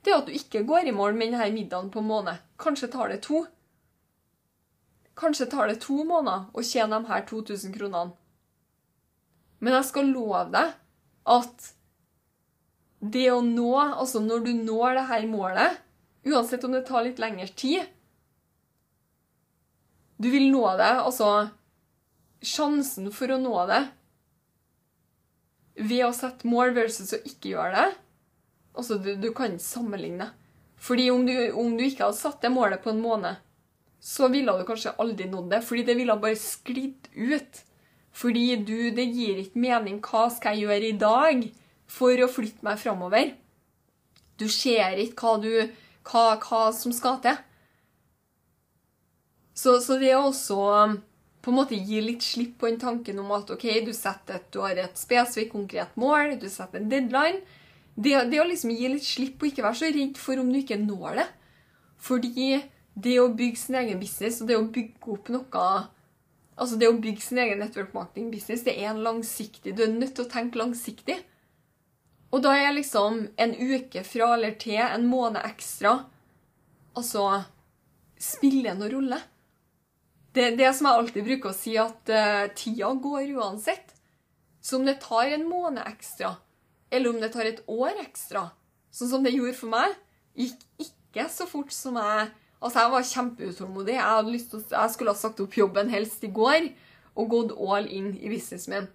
[0.00, 2.38] det er at du ikke går i mål med denne middagen på en måned.
[2.56, 3.42] Kanskje tar det to.
[5.20, 8.14] Kanskje tar det to måneder å tjene de her 2000 kronene.
[9.60, 10.72] Men jeg skal love deg
[11.36, 11.70] at
[13.00, 15.80] det å nå Altså, når du når det her målet,
[16.24, 17.84] uansett om det tar litt lengre tid
[20.20, 20.92] du vil nå det.
[21.00, 21.48] Altså
[22.40, 23.80] Sjansen for å nå det
[25.80, 27.90] ved å sette mål versus å ikke gjøre det
[28.78, 30.28] Altså, du, du kan ikke sammenligne.
[30.80, 33.40] Fordi om du, om du, ikke hadde satt det målet på en måned,
[34.00, 35.58] så ville du kanskje aldri nådd det.
[35.66, 37.60] Fordi det ville bare sklidd ut.
[38.16, 39.98] Fordi du, det gir ikke mening.
[40.06, 41.44] Hva skal jeg gjøre i dag
[41.90, 43.34] for å flytte meg framover?
[44.40, 47.42] Du ser ikke hva, du, hva, hva som skal til.
[49.60, 50.96] Så, så det er også um,
[51.44, 54.60] på en måte gi litt slipp på den tanken om at ok, du, setter, du
[54.64, 57.42] har et spesifikt, konkret mål, du setter en deadline.
[58.00, 60.60] Det, det å liksom gi litt slipp og ikke være så redd for om du
[60.62, 61.26] ikke når det.
[62.00, 62.60] Fordi
[63.00, 65.64] det å bygge sin egen business og det å bygge opp noe
[66.60, 69.92] Altså det å bygge sin egen network marketing business, det er en langsiktig Du er
[69.92, 71.16] nødt til å tenke langsiktig.
[72.30, 75.94] Og da er liksom en uke fra eller til, en måned ekstra
[76.98, 77.24] Altså
[78.20, 79.20] spiller noen rolle.
[80.34, 83.96] Det, det som jeg alltid bruker å si, at uh, tida går uansett.
[84.62, 86.36] Så om det tar en måned ekstra,
[86.90, 88.50] eller om det tar et år ekstra,
[88.94, 89.96] sånn som det gjorde for meg,
[90.38, 93.94] gikk ikke så fort som jeg Altså, jeg var kjempeutålmodig.
[93.96, 96.66] Jeg, til, jeg skulle ha sagt opp jobben helst i går
[97.16, 98.88] og gått all in i businessen min.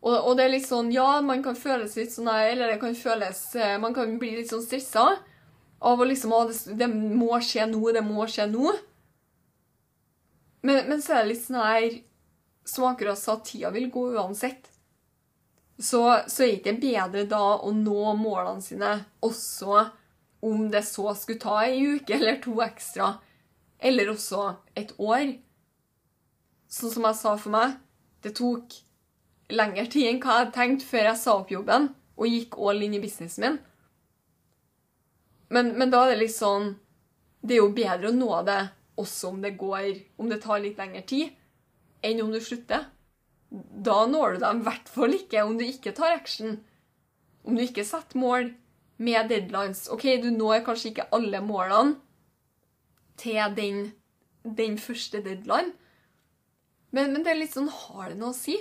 [0.00, 2.94] Og, og, det er litt sånn Ja, man kan føles litt sånn Eller det kan
[2.96, 5.04] føles eh, Man kan bli litt sånn stressa.
[5.80, 8.72] Av å liksom det, det må skje nå, det må skje nå.
[10.60, 11.86] Men, men så er det litt sånn her
[12.68, 14.68] Som akkurat sa, tida vil gå uansett.
[15.80, 18.90] Så, så er det ikke bedre da å nå målene sine
[19.24, 19.86] også
[20.44, 23.14] om det så skulle ta ei uke eller to ekstra,
[23.78, 24.44] eller også
[24.76, 25.34] et år.
[26.70, 27.74] Sånn som jeg sa for meg,
[28.24, 28.76] det tok
[29.52, 32.84] lengre tid enn hva jeg hadde tenkt før jeg sa opp jobben og gikk all
[32.84, 33.58] inn i businessen min.
[35.50, 36.76] Men, men da er det litt sånn
[37.42, 38.60] Det er jo bedre å nå det
[39.00, 41.30] også om det går Om det tar litt lengre tid,
[42.06, 42.88] enn om du slutter.
[43.50, 46.60] Da når du dem i hvert fall ikke om du ikke tar action.
[47.44, 48.52] Om du ikke setter mål
[49.00, 49.88] med deadlines.
[49.90, 51.96] OK, du når kanskje ikke alle målene
[53.20, 53.90] til den,
[54.44, 55.74] den første deadline,
[56.90, 58.56] men, men, det er litt sånn Har det noe å si?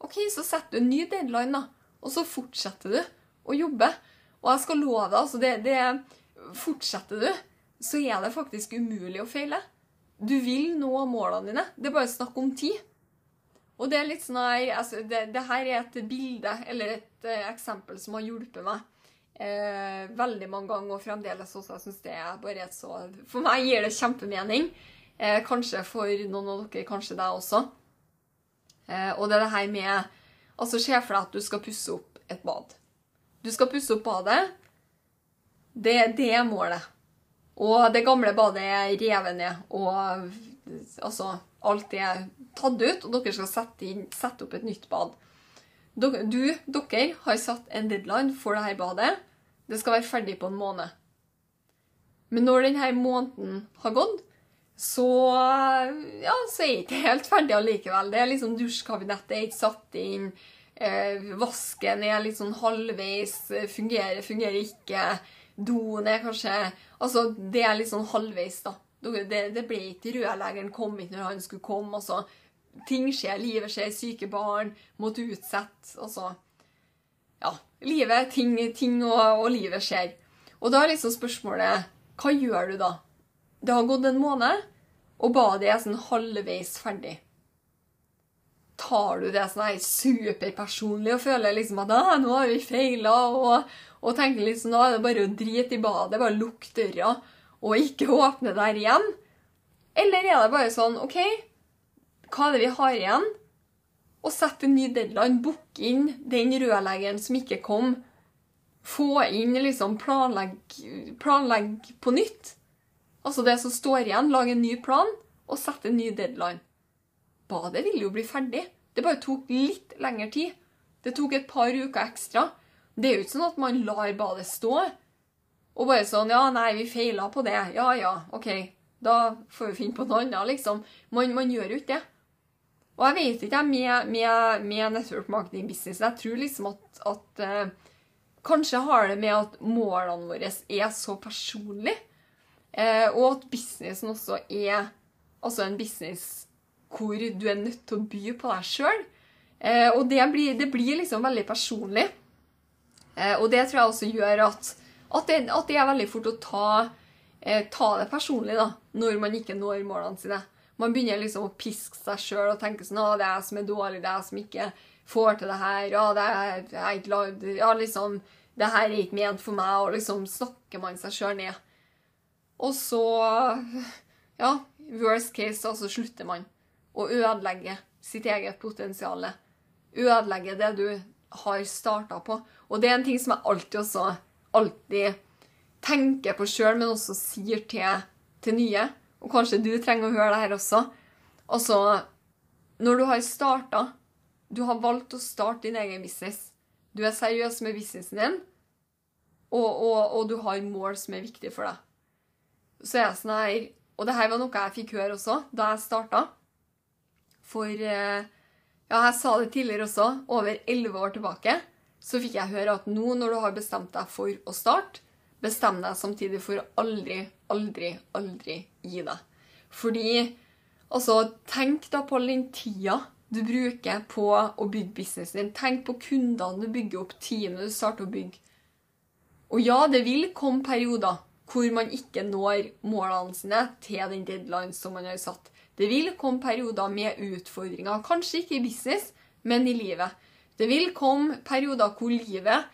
[0.00, 1.66] OK, så setter du en ny deadline, da.
[2.00, 3.00] Og så fortsetter du
[3.50, 3.90] å jobbe.
[4.40, 7.28] Og jeg skal love deg, altså det, det Fortsetter du,
[7.80, 9.58] så er det faktisk umulig å feile.
[10.20, 11.64] Du vil nå målene dine.
[11.76, 12.76] Det er bare snakk om tid.
[13.80, 17.48] Og det er litt sånn altså, det, det, her er et bilde, eller et uh,
[17.48, 18.82] eksempel, som har hjulpet meg
[19.40, 21.78] uh, veldig mange ganger, og fremdeles også.
[21.78, 22.98] Jeg synes det er bare et så
[23.30, 24.68] For meg gir det kjempemening.
[25.16, 27.64] Uh, kanskje for noen av dere, kanskje deg også.
[28.90, 30.16] Og det er det her med
[30.60, 32.74] Altså, se for deg at du skal pusse opp et bad.
[33.40, 34.50] Du skal pusse opp badet.
[35.72, 36.84] Det, det er målet.
[37.60, 39.90] Og det gamle badet er revet ned, og
[41.04, 42.22] altså Alt er
[42.56, 45.12] tatt ut, og dere skal sette, inn, sette opp et nytt bad.
[46.00, 49.10] Du, dere har satt en deadline for dette badet.
[49.68, 50.96] Det skal være ferdig på en måned.
[52.32, 54.22] Men når denne måneden har gått,
[54.80, 55.04] så
[56.22, 58.08] ja, så er det ikke helt ferdig allikevel.
[58.14, 60.30] Det er liksom Dusjkabinettet er ikke satt inn.
[60.80, 63.34] Eh, vasken er litt sånn halvveis.
[63.74, 65.10] Fungerer, fungerer ikke.
[65.60, 66.54] Doen er kanskje
[67.00, 68.74] Altså, det er litt sånn halvveis, da.
[69.00, 71.96] Det, det ble ikke Rødlegeren kom ikke når han skulle komme.
[71.96, 72.22] altså.
[72.88, 75.96] Ting skjer, livet skjer, syke barn måtte utsette.
[75.98, 76.34] Altså
[77.40, 77.54] Ja.
[77.80, 80.12] Livet, ting, ting og, og livet skjer.
[80.60, 81.88] Og da er liksom spørsmålet
[82.20, 82.90] Hva gjør du da?
[83.64, 84.62] Det har gått en måned,
[85.20, 87.18] og badet er sånn halvveis ferdig.
[88.80, 93.68] Tar du det sånn superpersonlig og føler liksom at 'nå har vi feila', og,
[94.00, 97.18] og, tenker liksom nå er det bare å drite i badet, bare lukke døra
[97.60, 99.04] og ikke åpne der igjen?
[99.94, 101.18] Eller er det bare sånn OK,
[102.30, 103.26] hva er det vi har igjen?
[104.20, 105.40] Og sette en ny deadline.
[105.44, 107.94] Booke inn den rørleggeren som ikke kom.
[108.84, 110.56] Få inn liksom planlegg,
[111.20, 112.54] planlegg på nytt.
[113.24, 115.08] Altså det som står igjen, lage en ny plan
[115.50, 116.60] og sette en ny deadline.
[117.50, 118.64] Badet ville jo bli ferdig.
[118.94, 120.56] Det bare tok litt lengre tid.
[121.02, 122.48] Det tok et par uker ekstra.
[122.94, 124.74] Det er jo ikke sånn at man lar badet stå.
[125.80, 127.56] Og bare sånn Ja, nei, vi feila på det.
[127.76, 128.50] Ja, ja, OK.
[129.00, 130.82] Da får vi finne på noe annet, liksom.
[131.16, 132.02] Man, man gjør jo ikke det.
[133.00, 137.40] Og jeg vet ikke, med, med, med network marketing business Jeg tror liksom at, at
[137.46, 137.70] eh,
[138.44, 141.96] Kanskje har det med at målene våre er så personlige.
[142.72, 144.90] Eh, og at businessen også er
[145.44, 146.46] altså en business
[146.90, 149.02] hvor du er nødt til å by på deg sjøl.
[149.60, 152.06] Eh, og det blir, det blir, liksom veldig personlig.
[153.14, 154.70] Eh, og det tror jeg også gjør at,
[155.10, 156.70] at, det, at det, er veldig fort å ta,
[157.40, 160.40] eh, ta det personlig da, når man ikke når målene sine.
[160.80, 163.58] Man begynner liksom å piske seg sjøl og tenke sånn 'Å, det er jeg som
[163.60, 163.98] er dårlig.
[164.00, 164.68] Det er jeg som ikke
[165.12, 168.20] får til det her.' 'Ja, det er, jeg ikke lagd Ja, liksom
[168.56, 171.54] Det her er ikke ment for meg.' Og liksom snakker man seg sjøl ned.
[172.58, 173.04] Og så
[174.40, 176.46] Ja, worst case, så slutter man
[177.02, 179.26] å ødelegge sitt eget potensial.
[179.92, 180.86] Ødelegge det du
[181.44, 182.38] har starta på.
[182.70, 184.06] Og det er en ting som jeg alltid også
[184.56, 185.20] alltid
[185.84, 188.02] tenker på sjøl, men også sier til,
[188.42, 188.88] til, nye.
[189.20, 190.84] Og kanskje du trenger å høre det her også.
[191.50, 191.78] Altså,
[192.80, 193.88] når du har starta
[194.50, 196.48] Du har valgt å starte din egen business.
[196.90, 198.40] Du er seriøs med businessen din,
[199.54, 201.78] og, og, og du har mål som er viktige for deg
[202.82, 203.64] så er jeg sånn her
[204.00, 206.22] Og det her var noe jeg fikk høre også da jeg starta.
[207.50, 208.26] For eh,
[208.90, 211.56] ja, jeg sa det tidligere også, over elleve år tilbake,
[212.00, 215.02] så fikk jeg høre at nå når du har bestemt deg for å starte,
[215.40, 217.22] bestem deg samtidig for å aldri,
[217.52, 219.24] aldri, aldri gi deg.
[219.70, 220.12] Fordi
[220.90, 225.52] altså, tenk da på all den tida du bruker på å bygge businessen din.
[225.54, 228.40] Tenk på kundene du bygger opp, teamet du starter å bygge.
[229.54, 234.74] Og ja, det vil komme perioder hvor man ikke når målene sine til den deadline
[234.74, 235.50] som man har satt.
[235.80, 239.14] Det vil komme perioder med utfordringer, kanskje ikke i business,
[239.48, 240.12] men i livet.
[240.60, 242.68] Det vil komme perioder hvor livet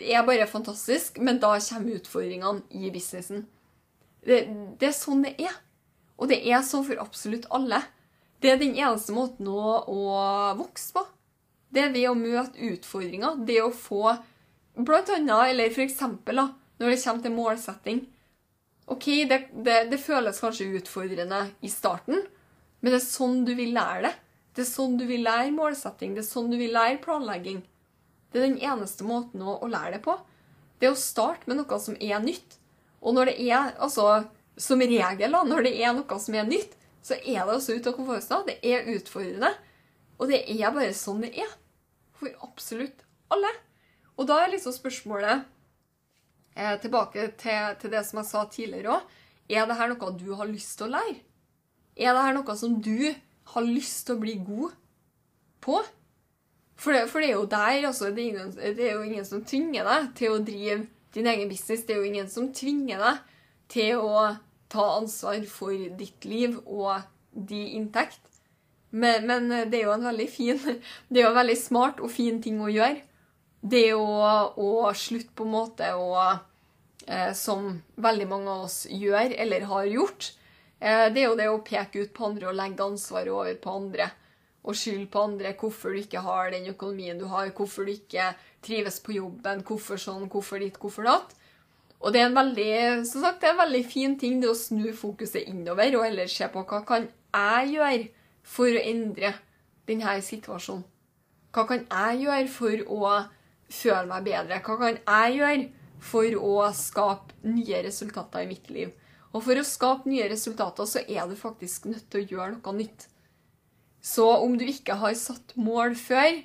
[0.00, 3.44] er bare fantastisk, men da kommer utfordringene i businessen.
[4.24, 4.46] Det,
[4.80, 5.58] det er sånn det er.
[6.16, 7.82] Og det er sånn for absolutt alle.
[8.40, 10.00] Det er den eneste måten å, å
[10.58, 11.04] vokse på.
[11.72, 13.42] Det er ved å møte utfordringer.
[13.46, 14.16] Det å få
[14.72, 16.46] Blant annet, eller for eksempel, da,
[16.80, 17.98] når det kommer til målsetting.
[18.92, 22.24] OK, det, det, det føles kanskje utfordrende i starten,
[22.82, 24.12] men det er sånn du vil lære det.
[24.52, 26.12] Det er sånn du vil lære målsetting.
[26.16, 27.62] Det er sånn du vil lære planlegging.
[28.32, 30.18] Det er den eneste måten å, å lære det på.
[30.80, 32.58] Det er å starte med noe som er nytt.
[33.00, 34.24] Og når det er, altså,
[34.60, 37.96] som regel, når det er noe som er nytt, så er det også ute av
[37.96, 38.50] komfortsonen.
[38.50, 39.52] Det er utfordrende.
[40.20, 41.56] Og det er bare sånn det er.
[42.18, 43.50] For absolutt alle.
[44.18, 45.48] Og da er liksom spørsmålet
[46.54, 49.18] eh, tilbake til, til, det som jeg sa tidligere òg.
[49.52, 51.18] Er dette noe du har lyst til å lære?
[51.96, 53.12] Er dette noe som du
[53.52, 54.78] har lyst til å bli god
[55.64, 55.82] på?
[56.82, 58.10] For det, for det er jo der, altså.
[58.10, 60.80] Det er, ingen, det er, jo ingen som tvinger deg til å drive
[61.14, 61.84] din egen business.
[61.86, 63.22] Det er jo ingen som tvinger deg
[63.72, 64.32] til å
[64.72, 68.20] ta ansvar for ditt liv og din inntekt.
[68.92, 70.58] Men, men, det er jo en veldig fin
[71.08, 73.00] Det er jo en veldig smart og fin ting å gjøre
[73.62, 74.06] det å,
[74.58, 76.16] å slutte på en måte å
[77.06, 80.32] eh, Som veldig mange av oss gjør, eller har gjort,
[80.80, 83.76] eh, det er jo det å peke ut på andre og legge ansvaret over på
[83.80, 84.10] andre.
[84.62, 88.32] Og skylde på andre hvorfor du ikke har den økonomien du har, hvorfor du ikke
[88.62, 91.34] trives på jobben, hvorfor sånn, hvorfor ditt, hvorfor datt.
[92.02, 92.72] Og det er en veldig,
[93.06, 96.30] som sagt, det er en veldig fin ting det å snu fokuset innover og heller
[96.30, 98.08] se på hva kan jeg gjøre
[98.42, 99.34] for å endre
[99.86, 100.82] denne situasjonen.
[101.52, 103.12] Hva kan jeg gjøre for å
[103.72, 104.60] føle meg bedre?
[104.64, 105.68] Hva kan jeg gjøre
[106.02, 108.92] for å skape nye resultater i mitt liv?
[109.32, 112.76] Og for å skape nye resultater så er du faktisk nødt til å gjøre noe
[112.76, 113.06] nytt.
[114.02, 116.42] Så om du ikke har satt mål før,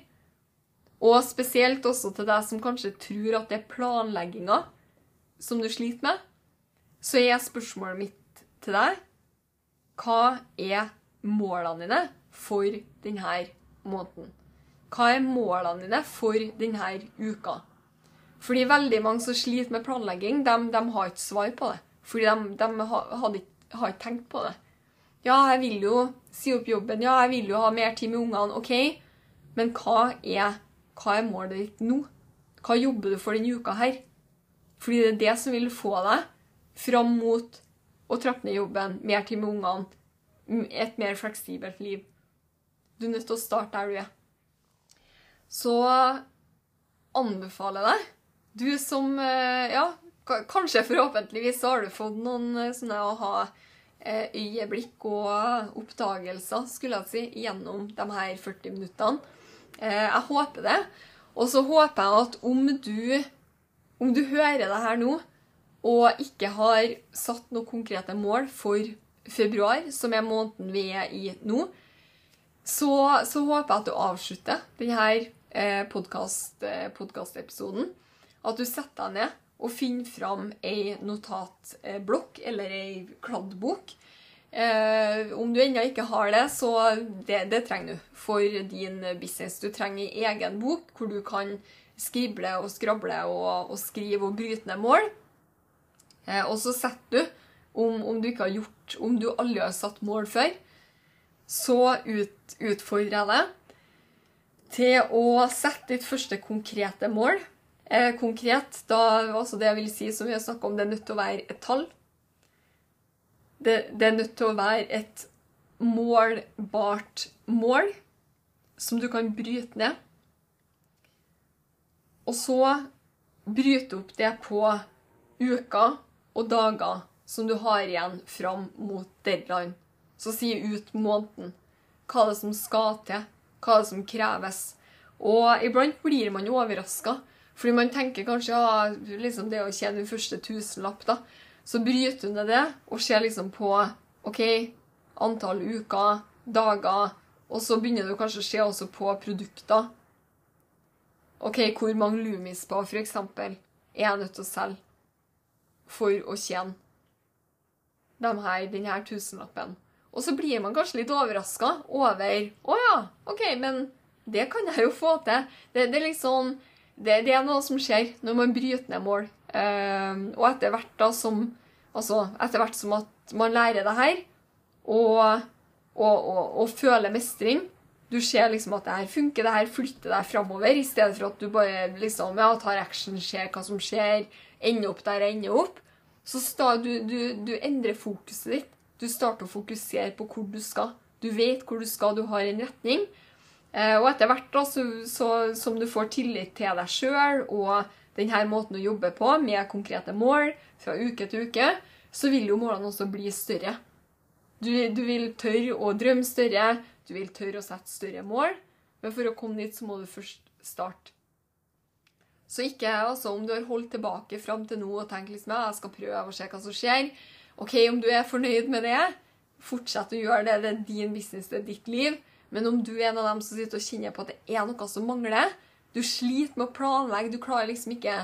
[0.98, 4.62] og spesielt også til deg som kanskje tror at det er planlegginga
[5.42, 6.24] som du sliter med,
[6.98, 8.98] så er spørsmålet mitt til deg
[9.98, 10.90] hva er
[11.26, 12.00] målene dine
[12.30, 12.66] for
[13.02, 13.38] denne
[13.82, 14.30] måneden?
[14.94, 17.58] Hva er målene dine for denne uka?
[18.40, 21.82] Fordi veldig mange som sliter med planlegging, de, de har ikke svar på det.
[22.08, 24.54] Fordi de, de har, ikke, tenkt på det.
[25.26, 27.02] Ja, jeg vil jo si opp jobben.
[27.04, 28.56] Ja, jeg vil jo ha mer tid med ungene.
[28.56, 28.72] OK,
[29.58, 30.60] men hva er,
[30.96, 32.04] hva er målet ditt nå?
[32.64, 34.00] Hva jobber du for denne uka her?
[34.78, 36.28] Fordi det er det som vil få deg
[36.78, 37.58] fram mot
[38.08, 39.88] å trappe ned jobben, mer tid med ungene,
[40.70, 42.06] et mer fleksibelt liv.
[42.96, 44.12] Du er nødt til å starte der du er
[45.48, 45.78] så
[47.16, 48.12] anbefaler jeg deg,
[48.58, 49.86] du som eh, Ja,
[50.50, 57.12] kanskje forhåpentligvis så har du fått noen sånne sånne aha-øyeblikk eh, og oppdagelser, skulle jeg
[57.12, 59.36] si, gjennom de her 40 minuttene.
[59.78, 60.78] Jeg håper det.
[61.38, 63.24] Og så håper jeg at om du,
[64.02, 65.20] om du hører det her nå,
[65.86, 68.82] og ikke har satt noen konkrete mål for
[69.28, 71.68] februar, som er måneden vi er i nå,
[72.68, 72.90] så,
[73.24, 75.08] så håper jeg at du avslutter denne
[75.50, 77.88] Eh, podkastepisoden,
[78.44, 83.94] at du setter deg ned og finner fram ei notatblokk eller ei kladdbok.
[84.50, 86.94] Eh, om du ennå ikke har det, så
[87.26, 88.40] det, det, trenger du for
[88.70, 89.58] din business.
[89.60, 91.56] Du trenger ei egen bok hvor du kan
[91.98, 95.08] skrible og skrable og, og skrive og bryte ned mål.
[96.28, 97.36] Eh, og så setter du,
[97.78, 100.52] om, om, du ikke har gjort, om du aldri har satt mål før,
[101.48, 103.54] så ut, utfordrer jeg deg
[104.72, 107.40] til å sette ditt første konkrete mål.
[107.88, 109.00] Eh, konkret, da,
[109.32, 111.22] altså det jeg vil si som vi har snakket om, det er nødt til å
[111.22, 111.86] være et tall.
[113.58, 115.24] Det, det, er nødt til å være et
[115.82, 117.88] målbart mål
[118.78, 119.96] som du kan bryte ned.
[122.28, 122.60] Og så
[123.48, 124.60] bryte opp det på
[125.40, 125.96] uker
[126.36, 129.72] og dager som du har igjen fram mot deadline.
[130.20, 131.54] Så si ut måneden.
[132.08, 133.24] Hva er det som skal til
[133.64, 134.62] hva som kreves.
[135.18, 137.18] Og iblant blir man jo overraska,
[137.58, 138.88] fordi man tenker kanskje ja,
[139.18, 141.18] liksom det å tjene den første tusenlapp, da.
[141.66, 143.72] Så bryter du ned det og ser liksom på
[144.28, 144.40] OK,
[145.20, 147.16] antall uker, dager,
[147.48, 149.88] og så begynner du kanskje å se også på produkter.
[151.40, 153.16] OK, hvor mange lumis på, f.eks.
[153.16, 153.58] er
[153.98, 154.84] jeg nødt til å selge
[155.88, 156.74] for å tjene
[158.22, 159.76] de her, denne tusenlappen?
[160.18, 162.96] Og så blir man kanskje litt overraska over Å ja,
[163.30, 163.86] OK, men
[164.28, 165.46] det kan jeg jo få til.
[165.72, 166.56] Det, det liksom
[166.98, 169.28] det, det, er noe som skjer når man bryter ned mål.
[169.48, 171.46] Uh, og etter hvert da som
[171.96, 174.18] Altså etter hvert som at man lærer det her,
[174.84, 175.40] og,
[175.96, 177.64] og, og, og føler mestring,
[178.12, 181.26] Du ser liksom at det her funker, det her flytter deg framover, i stedet for
[181.26, 184.28] at du bare liksom, ja, tar action, ser hva som skjer,
[184.60, 185.82] ender opp der jeg ender opp.
[186.24, 188.77] Så sta, du, du, du endrer fokuset ditt.
[188.98, 190.94] Du starter å fokusere på hvor du skal.
[191.22, 193.04] Du vet hvor du skal, du har en retning.
[193.72, 195.28] Eh, og etter hvert da, så, så,
[195.58, 200.14] som du får tillit til deg sjøl og denne måten å jobbe på, med konkrete
[200.16, 200.50] mål
[200.82, 201.68] fra uke til uke,
[202.10, 203.76] så vil jo målene også bli større.
[204.58, 208.56] Du, du vil tørre å drømme større, du vil tørre å sette større mål,
[209.04, 211.14] men for å komme dit så må du først starte.
[212.48, 215.76] Så ikke altså, om du har holdt tilbake fram til nå og tenkt liksom, jeg
[215.76, 217.10] skal prøve å se hva som skjer.
[217.58, 218.98] Ok, Om du er fornøyd med det,
[219.58, 220.58] fortsett å gjøre det.
[220.62, 222.18] Det er din business, det er ditt liv.
[222.54, 224.68] Men om du er en av dem som sitter og kjenner på at det er
[224.68, 225.50] noe som mangler,
[225.92, 228.20] du sliter med å planlegge, du klarer liksom ikke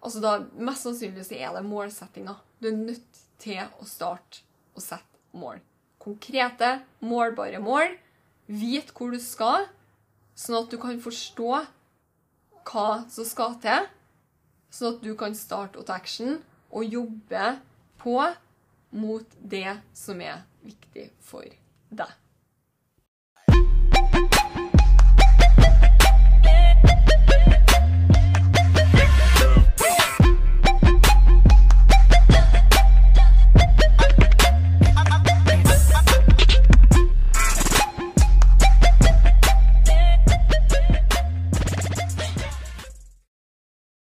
[0.00, 2.36] altså da, Mest sannsynlig så er det målsettinga.
[2.60, 4.44] Du er nødt til å starte
[4.76, 5.60] å sette mål.
[6.00, 7.96] Konkrete, målbare mål.
[8.46, 9.66] Vit hvor du skal,
[10.38, 11.50] sånn at du kan forstå
[12.70, 13.88] hva som skal til,
[14.72, 16.38] sånn at du kan starte å ta action
[16.70, 17.56] og jobbe
[18.00, 18.16] på
[18.90, 21.46] mot det som er viktig for
[21.90, 22.12] deg.